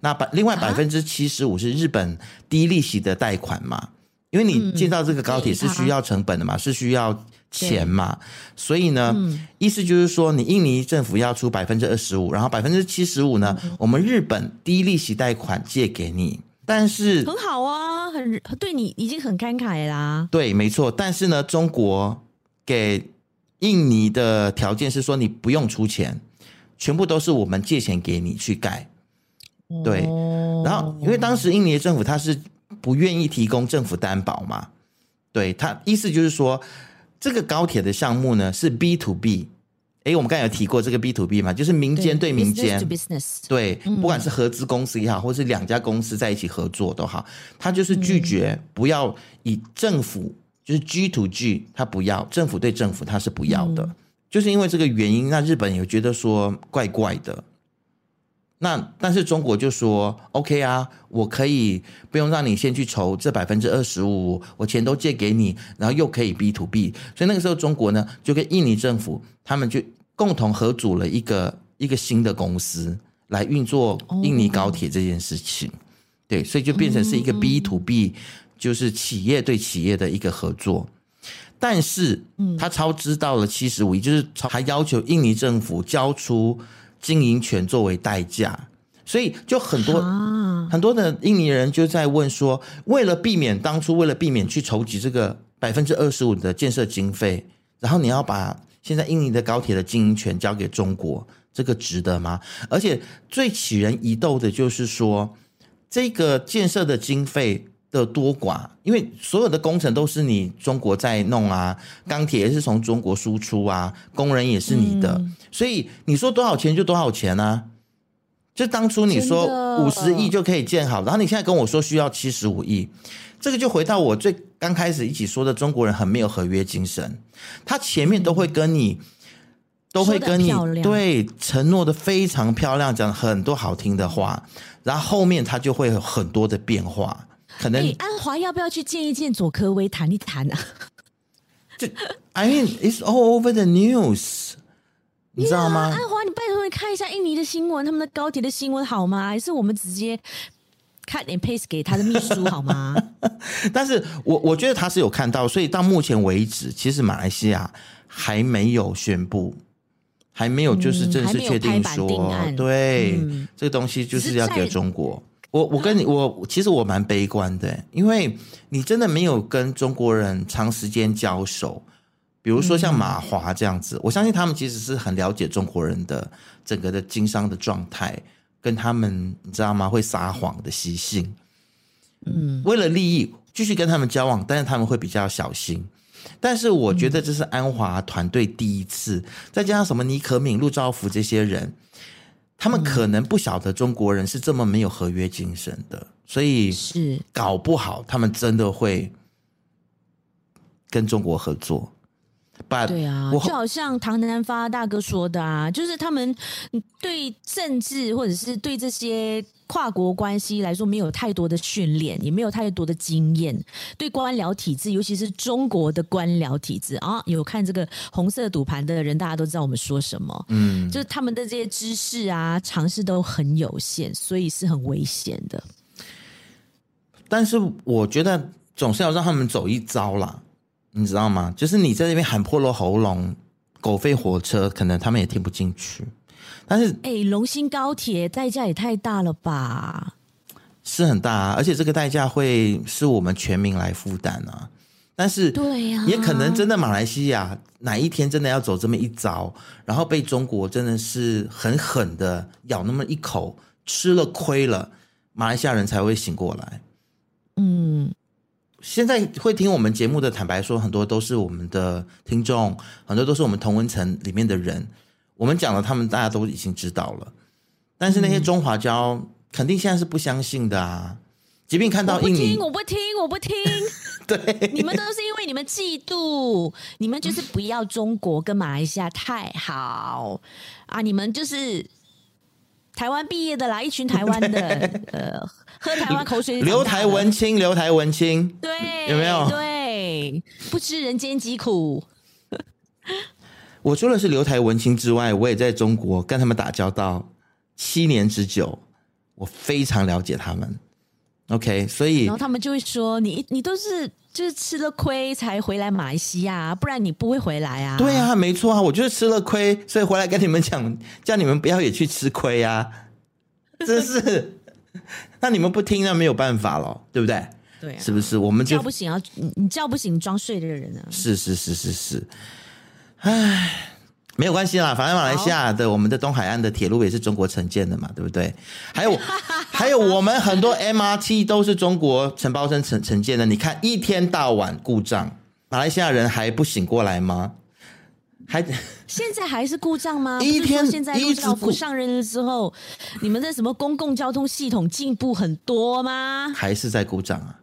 [0.00, 3.90] 那百另外百分之七十五是日本低利息的贷款嘛？
[4.32, 7.24] 因为你建造这个高铁是需要成本的嘛，是需要。
[7.54, 8.18] 钱嘛，
[8.56, 20.26] 所以呢，嗯、意思就是说，你印尼政府要出百分之二十五，然后百分之七十五呢，嗯、我们日本低利息贷款借给你，但是很好啊，很对你已经很慷慨啦。
[20.30, 20.90] 对，没错。
[20.90, 22.24] 但是呢，中国
[22.64, 23.10] 给
[23.58, 26.18] 印尼的条件是说，你不用出钱，
[26.78, 28.88] 全部都是我们借钱给你去盖。
[29.84, 32.40] 对，哦、然后因为当时印尼的政府它是
[32.82, 34.68] 不愿意提供政府担保嘛，
[35.32, 36.60] 对他意思就是说。
[37.22, 39.46] 这个高铁的项目呢是 B to B，
[40.02, 47.24] 哎，我们刚才有提过这个 B to B 嘛，就是民间对民间，对，business business，对，不管是合资公司也好，或是两家公司在一起合作都好，
[47.60, 49.14] 他就是拒绝不要
[49.44, 53.88] 以政府，就是 G to G，他不要政府对政府他是不要的，
[54.28, 57.44] 就是因为这个原因，那日本也觉得说怪怪的。
[58.64, 69.82] 那但是中国就说 OK 啊，我可以不用让你先去筹这百分之二十五，我钱都借给你，然后又可以 B to B，所以那个时候中国呢就跟印尼政府他们就
[70.14, 72.96] 共同合组了一个一个新的公司
[73.26, 75.68] 来运作印尼高铁这件事情，
[76.28, 78.14] 对，所以就变成是一个 B to B，
[78.56, 80.88] 就是企业对企业的一个合作，
[81.58, 82.22] 但是
[82.56, 86.60] 他超支到了七十五亿，就是还要求印尼政府交出。
[87.02, 88.68] 经营权作为代价，
[89.04, 97.44] 所以就很多、啊、很多的印尼人就在问说，为了避免当初为了避免去筹集这个百分之二十五的建设经费，
[97.80, 102.40] 然后你要把现在印尼的高铁的经营权交给中国，这个值得吗？
[102.70, 105.36] 而且最起人疑窦的就是说，
[105.90, 107.66] 这个建设的经费。
[107.92, 111.76] 的多寡，因为所有的工程都是你中国在弄啊，
[112.08, 117.64] 钢铁也是从中国输出啊，工人也是你的，嗯、所以你说多少钱就多少钱啊。
[118.54, 119.46] 就当初你说
[119.78, 122.88] 五十亿就可以建好，然后你现在跟我说需要七十五亿，
[123.38, 127.18] 这个就回到我最刚开始一起说的，中国人很没有合约精神，
[127.64, 129.06] 他前面都会跟你，嗯、
[129.92, 134.42] 都会跟你对承诺的非常漂亮，讲很多好听的话，
[134.82, 137.26] 然后后面他就会有很多的变化。
[137.62, 140.58] 可能安华要不要去见一见佐科威谈一谈啊？
[141.78, 141.88] 这
[142.32, 144.54] I mean it's all over the news，
[145.34, 145.82] 你知道吗？
[145.82, 149.28] 安华，你拜托你看一下印尼的新闻，他们的高铁的新闻好吗？
[149.28, 150.18] 还是我们直接
[151.06, 152.96] cut and paste 给他的秘书好吗？
[153.72, 157.72] 但是我我觉得他是有看到，所以到目前为止，其实马来西亚
[158.08, 159.54] 还没有宣布，
[160.32, 165.22] 还没有就是正式确定说，嗯、定对、嗯、这个东西就是要给中国。
[165.52, 168.36] 我我跟你我其实我蛮悲观的，因为
[168.70, 171.82] 你真的没有跟中国人长时间交手，
[172.40, 176.28] 比如说像马华这样子，嗯、我相信他们其实是很了解中国人的
[176.64, 178.18] 整个的经商的状态，
[178.62, 179.90] 跟他们你知道吗？
[179.90, 181.34] 会撒谎的习性，
[182.24, 185.84] 嗯，为了利益继续跟他们交往，但是他们会比较小心。
[186.40, 191.74] 但是我觉得这是安华团队第一次，嗯、再加上什么尼可敏、陆兆福这些人。
[192.62, 199.12] 他们可能不晓得中国人是这么没有合约精神的，所以是搞不好他们真的会
[200.88, 201.92] 跟中国合作。
[202.86, 206.34] 对啊，就好像唐南发大哥说的啊，就是他们
[207.00, 213.58] 对政治或者是对这些跨国关系来说没有太多的训练，也没有太多的经验。
[213.98, 220.46] 对官僚体制，尤其是中国的官僚体制啊，有看这个红色赌盘的人，大家都知道我们说什么。
[220.48, 225.62] 嗯，就是他们的这些知识啊、尝试都很有限，所以是很危险的。
[227.28, 230.41] 但是我觉得总是要让他们走一遭啦。
[230.92, 231.52] 你知道吗？
[231.56, 233.34] 就是你在那边喊破了喉咙，
[233.80, 236.06] 狗吠火车，可能他们也听不进去。
[236.66, 240.14] 但是，哎、欸，龙兴高铁代价也太大了吧？
[240.84, 244.68] 是很大啊，而且这个代价会是我们全民来负担啊。
[245.16, 249.52] 但是，对呀，也可能真的马来西亚哪一天真的要走这么一遭，
[249.84, 254.90] 然后被中国真的是狠狠的咬那么一口，吃了亏了，
[255.32, 256.80] 马来西亚人才会醒过来。
[257.56, 258.12] 嗯。
[258.82, 262.76] 现在会听我们节目的，坦白说，很多都是我们的听众，
[263.06, 264.88] 很多都是我们同文层里面的人。
[265.36, 267.32] 我们讲了，他们大家都已经知道了。
[267.96, 271.16] 但是那些中华胶肯定现在是不相信的啊！
[271.68, 273.86] 即便看到印尼，我不听，我不听，我不听。
[274.26, 280.40] 对，你们都是因为你们嫉妒，你们就是不要中国跟马来西亚太好
[280.86, 281.00] 啊！
[281.00, 281.86] 你们就是
[282.94, 284.60] 台湾毕业的啦，一群台湾的
[285.12, 285.48] 呃。
[285.82, 288.70] 喝台湾口水，留台文青，留台文青，对，
[289.08, 289.48] 有没有？
[289.50, 292.04] 对，不知人间疾苦。
[293.82, 297.32] 我除了是留台文青之外，我也在中国跟他们打交道
[297.74, 298.78] 七年之久，
[299.34, 300.78] 我非常了解他们。
[301.48, 312.88] OK，所以然后他们就会说：“你你都是就是吃了亏才回来马来西亚，不然你不会回来啊。”对啊，没错啊，我就是吃了亏，所以回来跟你们讲，叫你们不要也去吃亏啊，
[313.84, 314.61] 真是。
[315.40, 317.44] 那你们不听，那没有办法了，对不对？
[317.80, 318.38] 对、啊，是不是？
[318.38, 319.20] 我们就叫不醒啊！
[319.34, 321.02] 你你叫不醒装睡的人啊！
[321.10, 322.28] 是是是是是，
[323.18, 323.70] 唉，
[324.36, 328.54] 没有关系啦，反正马来西亚的我们的东海岸的铁路也是中国承建的嘛，对不对？
[328.94, 329.18] 还有
[329.72, 333.44] 还有，我们很多 MRT 都是中国承包商承承建的。
[333.46, 335.36] 你看，一天到晚故障，
[335.68, 337.52] 马来西亚人还不醒过来吗？
[338.52, 338.62] 还
[339.06, 340.38] 现在还是故障吗？
[340.44, 342.70] 一天现在陆兆福上任了之后，
[343.22, 346.52] 你们的什么公共交通系统进步很多吗？
[346.54, 347.60] 还是在故障啊？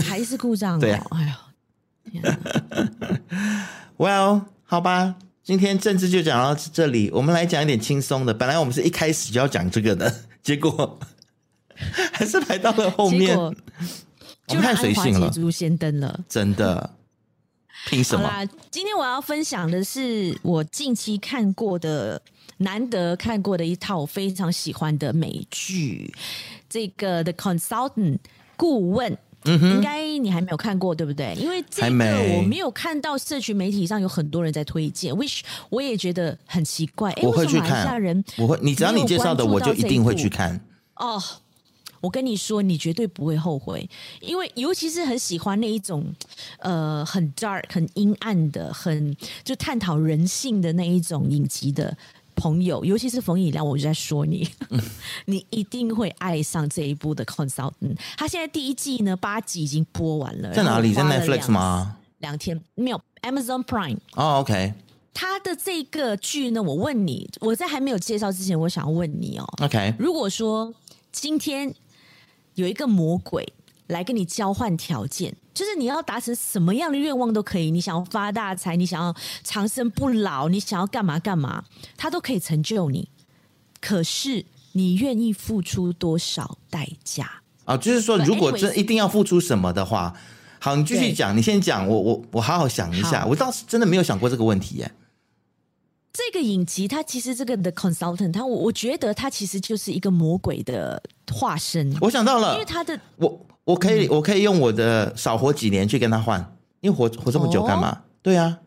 [0.00, 0.80] 还是故障、哦？
[0.80, 1.22] 对啊，哎
[2.12, 2.38] 呀，
[3.98, 8.32] Well，好吧，今天政治就讲到这里，我们来讲一点轻松的。
[8.32, 11.00] 本来我们是一开始就要讲这个的， 结果
[12.12, 13.52] 还是排到了后面，我
[14.54, 16.94] 们太随性了，先登了，真的。
[17.88, 18.46] 凭什么？
[18.70, 22.20] 今天我要分享的是我近期看过的、
[22.58, 26.12] 难得看过的一套我非常喜欢的美剧，
[26.68, 28.14] 这个《The Consultant》
[28.56, 29.16] 顾问。
[29.44, 31.32] 嗯哼，应该你还没有看过，对不对？
[31.38, 31.88] 因为这个
[32.36, 37.14] 我没有看到社群媒体上有很多人在推荐，which 我也觉得很奇怪。
[37.22, 37.86] 我会去看，
[38.36, 40.60] 我会，你只要你介绍的，我就一定会去看。
[40.96, 41.22] 哦。
[42.00, 43.88] 我跟你说，你绝对不会后悔，
[44.20, 46.04] 因为尤其是很喜欢那一种，
[46.60, 51.96] 呃，很 dark、很阴暗的、很就探讨人性的那一种影集的
[52.36, 54.80] 朋友，尤其是冯以良，我就在说你，嗯、
[55.26, 57.98] 你一定会爱上这一部的 Consultant。
[58.16, 60.94] 他现在第一季呢，八集已经播完了，在哪里？
[60.94, 61.96] 在 Netflix 吗？
[62.18, 63.98] 两天没有 Amazon Prime。
[64.14, 64.72] 哦，OK。
[65.12, 69.92] 他的这个剧呢，我问你，我在还没有介绍之前，我想要问你哦，OK。
[69.98, 70.72] 如果说
[71.10, 71.74] 今天。
[72.58, 73.46] 有一个魔鬼
[73.86, 77.70] 来跟你交换条件，就是你要达成什么样的愿望都可以。
[77.70, 81.64] 你想要发大财，你想要长生不老，你想要干嘛干嘛，
[81.96, 83.08] 他都可以成就你。
[83.80, 87.30] 可是你愿意付出多少代价
[87.64, 87.76] 啊？
[87.76, 90.12] 就是说，如果真一定要付出什么的话，
[90.58, 93.24] 好，你继续讲，你先讲，我我我好好想一下。
[93.24, 94.92] 我倒是真的没有想过这个问题耶。
[96.18, 101.00] 这个影集，它其实这个 The Consultant，它我我觉得它其实就是一个魔鬼的
[101.32, 101.96] 化身。
[102.00, 106.40] 我想到了，因为他的我我可以、嗯、我可以用我的少活几年去跟他换，
[106.80, 107.90] 因为活活这么久干嘛？
[107.90, 108.58] 哦、对啊，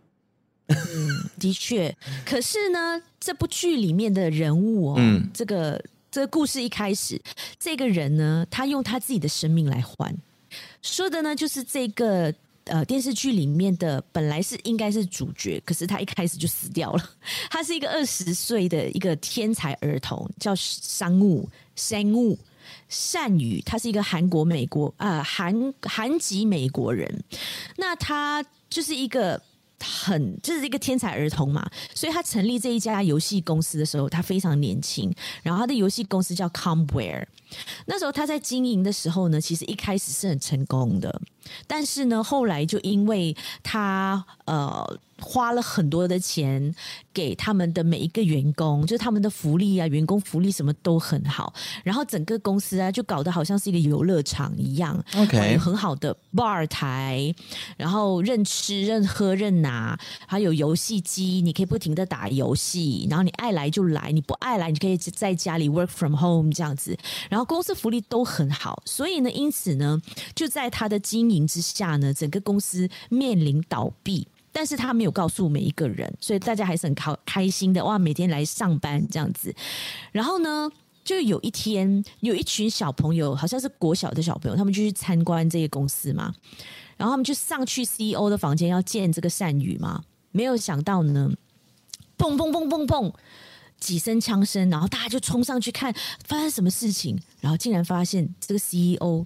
[0.68, 1.94] 嗯，的确。
[2.26, 7.22] 可是呢，这部剧里面的人物哦，嗯，这个这个故事一开始，
[7.60, 10.16] 这个人呢，他用他自己的生命来换，
[10.82, 12.34] 说的呢就是这个
[12.66, 17.10] 呃电视剧里面的本来是应该是主角，可是他一开始就死掉了。
[17.50, 22.38] 他是一个二十岁的一个天才儿童，叫商务山务
[22.88, 27.24] 善宇，他是一个韩国美国啊、韩韩籍美国人，
[27.78, 29.42] 那他就是一个。
[29.82, 35.14] 很就是一个天才儿童嘛，所以他成立这一家游戏公司的时候，他非常年轻。
[35.44, 37.26] 然后他的游戏公司叫 Comware，
[37.86, 41.22] 那时候他在经营的时候呢，其实一开始是很成功的，
[41.68, 45.00] 但是呢，后来就因为他呃。
[45.22, 46.74] 花了很多的钱
[47.14, 51.54] 给他们的每一个员工，就是他们的福利啊，员工福利什么都很好。
[51.84, 55.02] 然后整个公司啊，就搞得好像是一个游乐场一样。
[55.16, 57.34] OK，有很好的 bar 台，
[57.78, 63.08] 然后任吃任喝任拿，还有游戏机，你可以不停的打游戏。
[63.10, 66.98] 然后你爱来就来，你不爱来，你可以在家里 work from home 这样子。
[67.30, 70.02] 然后公司福利都很好，所以呢，因此呢，
[70.34, 74.28] 就在他的经营之下呢，整个公司面临倒闭。
[74.52, 79.54] 但是他没有告诉每一个人，所以大家还是很开开心的哇，每天来上班这样子。
[80.12, 80.70] 然后呢，
[81.04, 86.34] 就有一天有一群小朋友，好像是国小的小朋友，他们就去参观这个公司嘛。
[86.98, 90.04] 然后他们就上去 CEO 的房间要见这个善宇嘛。
[90.32, 91.32] 没有想到呢，
[92.18, 93.14] 砰砰砰砰砰
[93.80, 95.94] 几声枪声，然后大家就冲上去看
[96.26, 99.26] 发生什么事情，然后竟然发现这个 CEO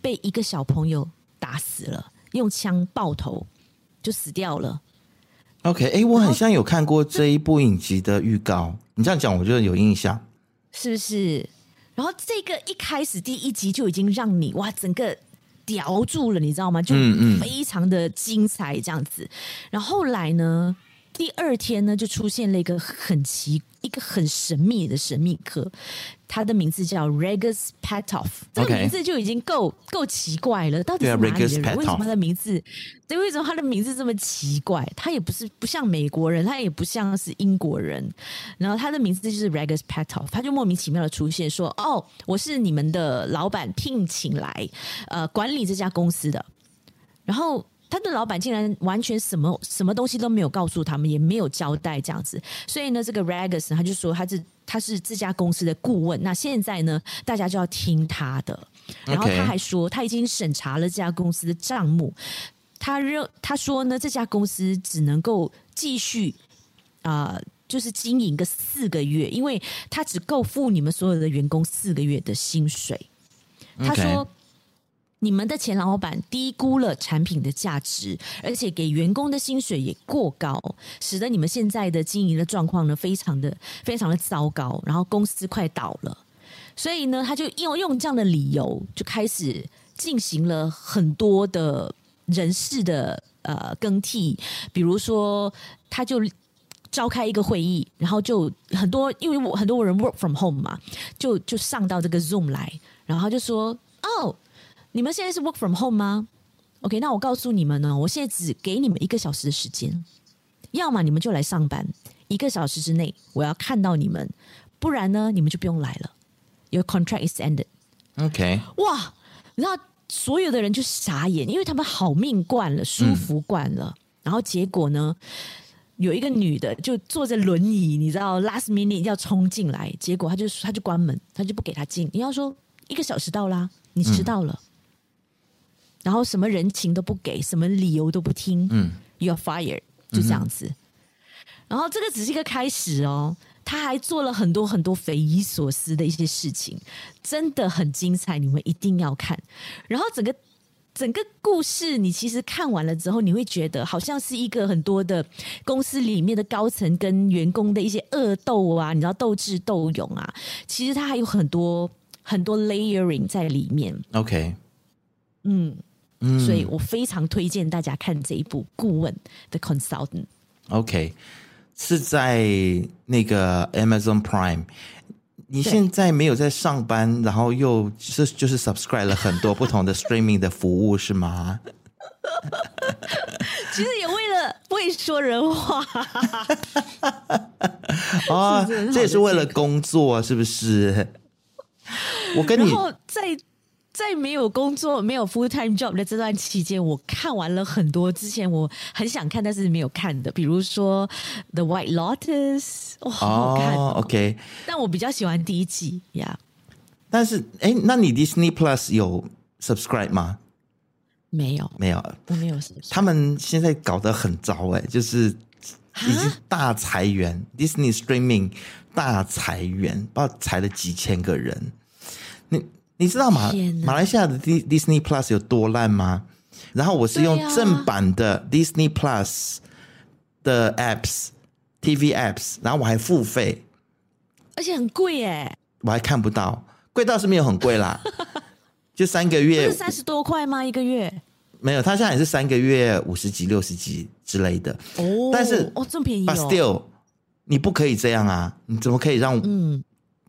[0.00, 1.08] 被一个小朋友
[1.38, 3.46] 打死了，用枪爆头。
[4.02, 4.80] 就死掉了。
[5.62, 8.76] OK，哎、欸，我很像有看过这一部影集的预告。
[8.94, 10.26] 你这样讲，我觉得有印象，
[10.72, 11.48] 是不是？
[11.94, 15.16] 然后这个一开始第一集就已经让你哇，整个
[15.66, 16.80] 叼住了，你知道吗？
[16.80, 16.94] 就
[17.40, 19.24] 非常的精彩这样子。
[19.24, 19.30] 嗯嗯。
[19.72, 20.76] 然后后来呢，
[21.12, 23.62] 第二天呢，就出现了一个很奇。
[23.80, 25.70] 一个很神秘的神秘客，
[26.28, 30.84] 他的名字叫 Regus Petov，这个名字就已经够够奇怪了。
[30.84, 31.76] 到底是哪里的人？
[31.76, 32.62] 为什么他的名字？
[33.08, 34.86] 对，为什么他的名字这么奇怪？
[34.94, 38.06] 他也不是不像美国人，他也不像是英国人。
[38.58, 44.68] 然后他的名字就是 Regus Petov，他就莫名其妙的出现，说：“哦，我是你们的老板聘请来
[45.08, 46.44] 呃管理这家公司的。”
[47.24, 47.66] 然后。
[47.90, 58.68] 他的老板竟然完全什么什么东西都没有告诉他们，也没有交代这样子，所以呢，这个 Regus 他就说他是他是这家公司的顾问，那现在呢，大家就要听他的。
[59.04, 62.12] 然后他还说他已经审查了这家公司的账目，
[62.78, 66.34] 他认他说呢，这家公司只能够继续
[67.02, 73.08] 啊、呃，就是经营个四个月，因为他只够付你们所有的员工四个月的薪水。
[73.78, 74.28] 他说。
[75.20, 80.62] 你们的前老板低估了产品的价值，而且给员工的薪水也过高，
[81.00, 86.16] 使得你们现在的经营的状况呢，非常的非常的糟糕，然后公司快倒了。
[86.76, 89.64] 所以呢，他就用用这样的理由，就开始
[89.96, 91.92] 进行了很多的
[92.26, 94.38] 人事的呃更替，
[94.72, 95.52] 比如说，
[95.90, 96.20] 他就
[96.92, 100.78] 召开一个会议，然后就很多因为我很多人 work from home 嘛，
[101.18, 102.72] 就就上到这个 Zoom 来，
[103.04, 104.36] 然后他就说哦。
[104.92, 106.28] 你们现在是 work from home 吗
[106.80, 110.04] ？OK，那我告诉你们呢，我现在只给你们一个小时的时间，
[110.70, 111.86] 要么你们就来上班，
[112.28, 114.30] 一个小时之内我要看到你们，
[114.78, 116.12] 不然呢，你们就不用来了。
[116.70, 117.66] Your contract is ended。
[118.16, 119.14] OK，哇，
[119.54, 125.14] 然后所有的人就傻眼，因为他们好命惯了，舒服惯了，嗯、然后结果呢，
[125.96, 132.10] 有一个女的就坐着轮椅，你知道，last minute 要冲进来，结果她就她就关门，她就不给她进。
[132.12, 132.56] 你要说
[132.88, 134.58] 一个小时到啦，你迟到了。
[134.62, 134.67] 嗯
[136.04, 140.66] 然后什么人情都不给，什么理由都不听，嗯，You're fired，就这样子。
[140.66, 140.74] 嗯、
[141.68, 146.80] 然后这个只是一个开始哦，他还做了很多很多匪夷所思的一些事情，
[147.22, 149.38] 真的很精彩，你们一定要看。
[149.88, 150.34] 然后整个
[150.94, 155.24] 整个故事，你其实看完了之后，你会觉得好像是一个很多的
[155.64, 160.32] 公司里面的高层跟员工的一些恶斗啊，你知道斗智斗勇啊，
[160.66, 161.90] 其实它还有很多
[162.22, 164.00] 很多 layering 在里面。
[164.12, 164.54] OK，
[165.42, 165.76] 嗯。
[166.20, 169.14] 嗯，所以我非常推荐大家看这一部《顾问
[169.50, 170.06] 的 Consultant》。
[170.68, 171.14] OK，
[171.76, 172.44] 是在
[173.06, 174.64] 那个 Amazon Prime。
[175.46, 181.60] 你现在没有在上班，然后又是就是 subscribe 了很多不同的 streaming 的服务，是吗？
[183.72, 185.82] 其实也为了为说人话
[188.28, 191.14] 啊，这也是为了工作，是不是？
[192.36, 192.70] 我跟你
[193.06, 193.38] 在。
[193.98, 201.08] 在没有工作、没有 full time job 的这段期间，我看完了很多之前我很想看但是没有看的，比如说
[201.52, 202.60] 《The White Lotus》，
[203.00, 203.88] 哇，好好看哦。
[203.88, 206.38] Oh, OK，但我比较喜欢第一季呀。
[206.38, 206.74] Yeah.
[207.10, 209.24] 但是，哎，那你 Disney Plus 有
[209.60, 210.38] subscribe 吗？
[211.30, 212.56] 没有，没有，我没有。
[212.88, 215.36] 他们现在搞得很糟，哎，就是
[216.06, 218.52] 已经大裁员，Disney Streaming
[218.94, 221.72] 大裁员，不知道裁了几千个人。
[222.48, 222.64] 你。
[222.98, 223.52] 你知道马
[223.84, 226.24] 马来西亚的 Disney Plus 有多烂吗？
[226.72, 229.58] 然后我是用正版的 Disney Plus
[230.42, 231.28] 的 apps、
[231.80, 233.64] TV apps，然后我还付费，
[234.56, 235.56] 而且很贵耶！
[235.82, 238.00] 我还看不到，贵倒是没有很贵啦，
[238.94, 240.64] 就三个月，是三十多块吗？
[240.64, 241.22] 一个月？
[241.60, 245.30] 没有，他现在也是三个月五十几、六十几之类的哦。
[245.32, 246.32] 但是哦，这么便宜哦。
[246.32, 246.82] But still，
[247.44, 248.56] 你不可以这样啊！
[248.66, 249.82] 你怎么可以让嗯？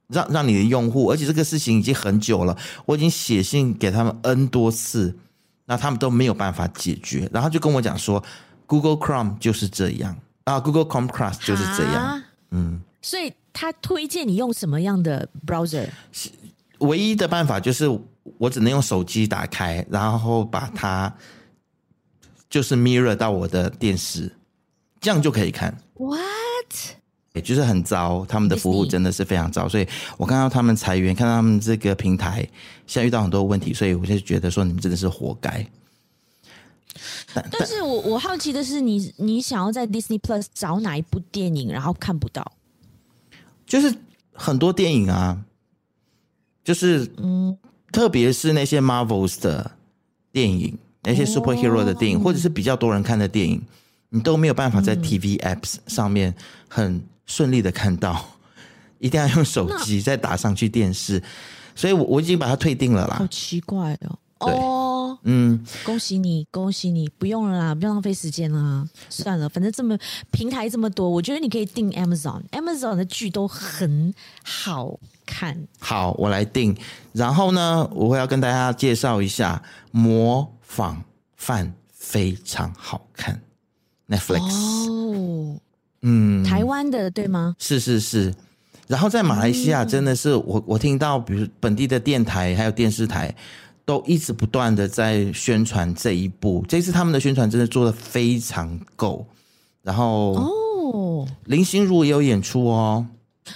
[0.09, 5.15] 让让你的用户，而且这个事情已经很久了，我已经写信给他们 N 多次，
[5.65, 8.23] 那他们都没有办法解决，然后就跟我讲说
[8.65, 15.87] ，Google Chrome 就是这样啊，Google Chromecast 就是这样，嗯，所以他推荐你用什么样的 browser？
[16.79, 17.87] 唯一的办法就是
[18.37, 21.13] 我只能用手机打开，然后把它
[22.49, 24.35] 就是 mirror 到我的电视，
[24.99, 25.77] 这样就可以看。
[25.95, 26.97] What？
[27.33, 32.41] 也就是很糟，他们的服务真的是非常糟，所以我看到他们裁员，看到他们这个平台
[32.87, 35.65] 现在遇到很多问题，所以我就觉得说你们真的是活该。
[37.33, 42.51] 但，但是我我好奇的是你，你你想要在 Disney Plus 找哪一部电影，然后看不到？
[43.67, 43.93] 就是
[44.33, 45.39] 很多电影啊，
[46.63, 47.55] 就是嗯，
[47.91, 49.69] 特别是那些 Marvels 的
[50.31, 53.61] 电影，那些 Superhero 的电影，哦，或者是比较多人看的电影，
[54.09, 56.33] 你都没有办法在 TV Apps 上面
[56.67, 56.99] 很。
[57.29, 58.25] 顺利的看到，
[58.97, 61.21] 一定要用手机再打上去电视，
[61.75, 63.17] 所以我我已经把它退订了啦。
[63.19, 64.17] 好奇怪哦！
[64.39, 69.97] 哦，嗯，恭喜你，恭喜你，不用了啦，不要浪费时间啦，算了，反正这么
[70.31, 74.13] 平台这么多，我觉得你可以订 Amazon，Amazon 的剧都很
[74.43, 75.67] 好看。
[75.79, 76.75] 好，我来订。
[77.11, 79.61] 然后呢，我会要跟大家介绍一下
[79.91, 81.03] 《模仿
[81.35, 83.41] 犯》，非常好看
[84.07, 84.89] ，Netflix。
[84.89, 85.59] 哦。
[86.01, 87.55] 嗯，台湾的对吗？
[87.59, 88.33] 是是是，
[88.87, 93.33] 然后在马来西亚真的是我我听到，比如本地的电台还有电视台
[93.85, 99.25] 都一直不断的在宣传这一部，这次他们的宣传真的做的非常够。
[99.81, 103.05] 然后哦，林心如也有演出哦。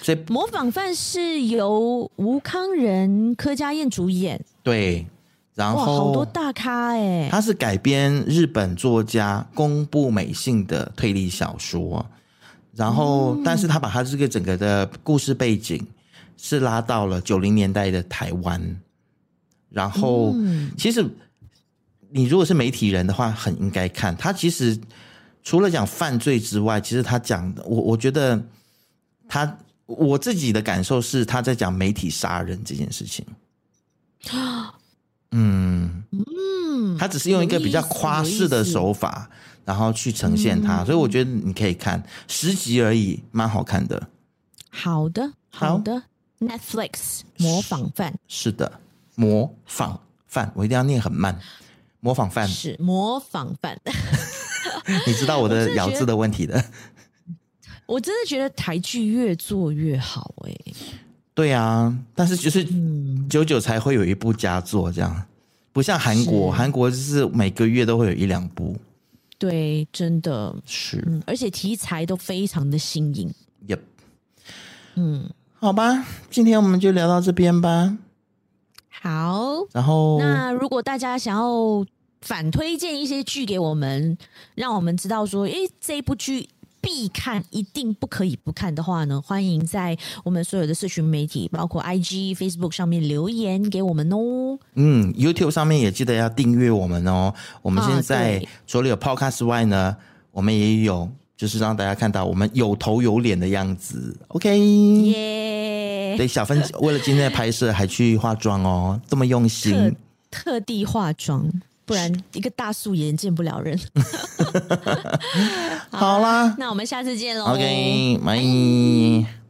[0.01, 5.05] 所以模仿犯是由吴康仁、柯佳燕主演，对，
[5.53, 12.03] 然后好多大咖哎，他是改编日本作家宫部美幸的推理小说。
[12.75, 15.85] 然后，但是他把他这个整个的故事背景
[16.37, 18.81] 是拉到了九零年代的台湾。
[19.69, 20.35] 然后，
[20.75, 21.05] 其实
[22.09, 24.15] 你如果是媒体人的话，很应该看。
[24.17, 24.75] 他其实
[25.43, 28.43] 除了讲犯罪之外，其实他讲的，我我觉得
[29.27, 33.23] 他我自己的感受是他在讲媒体杀人这件事情。
[35.31, 39.29] 嗯嗯，他只是用一个比较夸饰的手法。
[39.65, 44.09] 然后去呈现它，嗯，所以我觉得你可以看十集而已，蛮好看的。
[44.69, 46.03] 好的，好的。
[46.39, 48.79] Netflix 模仿犯是，是的，
[49.15, 51.39] 模仿犯，我一定要念很慢。
[52.01, 53.79] 模仿犯是模仿犯，
[55.07, 56.61] 你知道我的 咬字的问题的。
[57.85, 60.53] 我真的觉得台剧越做越好哎。
[61.33, 62.67] 对啊，但是就是
[63.29, 65.25] 久久才会有一部佳作，这样
[65.71, 68.75] 不像韩国，韩国就是每个月都会有一两部。
[69.43, 73.29] 对，真的是、嗯，而且题材都非常的新颖。
[73.67, 73.79] Yep，
[74.95, 77.97] 嗯，好吧，今天我们就聊到这边吧。
[78.87, 81.85] 好，然后那如果大家想要
[82.21, 84.17] 反推荐一些剧给我们，
[84.55, 86.47] 让我们知道说，诶，这一部剧。
[86.83, 94.59] 必看，一定不可以不看的话呢，欢迎在我们所有的社群媒体，包括 IG、Facebook 上面留言给我们哦。
[94.73, 97.33] 嗯，YouTube 上面也记得要订阅我们哦。
[97.61, 99.95] 我们现在除了有 Podcast 外呢，
[100.31, 104.19] 我们也有，就是让大家看到我们有头有脸的样子。
[104.27, 106.17] OK，耶！
[106.17, 109.73] 对，小芬为了今天的拍摄还去化妆哦，这么用心，
[110.29, 111.49] 特，特地化妆。
[111.85, 113.79] 不然一个大素颜见不了人。
[115.91, 117.45] 好啦，那我们下次见喽。
[117.45, 119.42] OK，拜。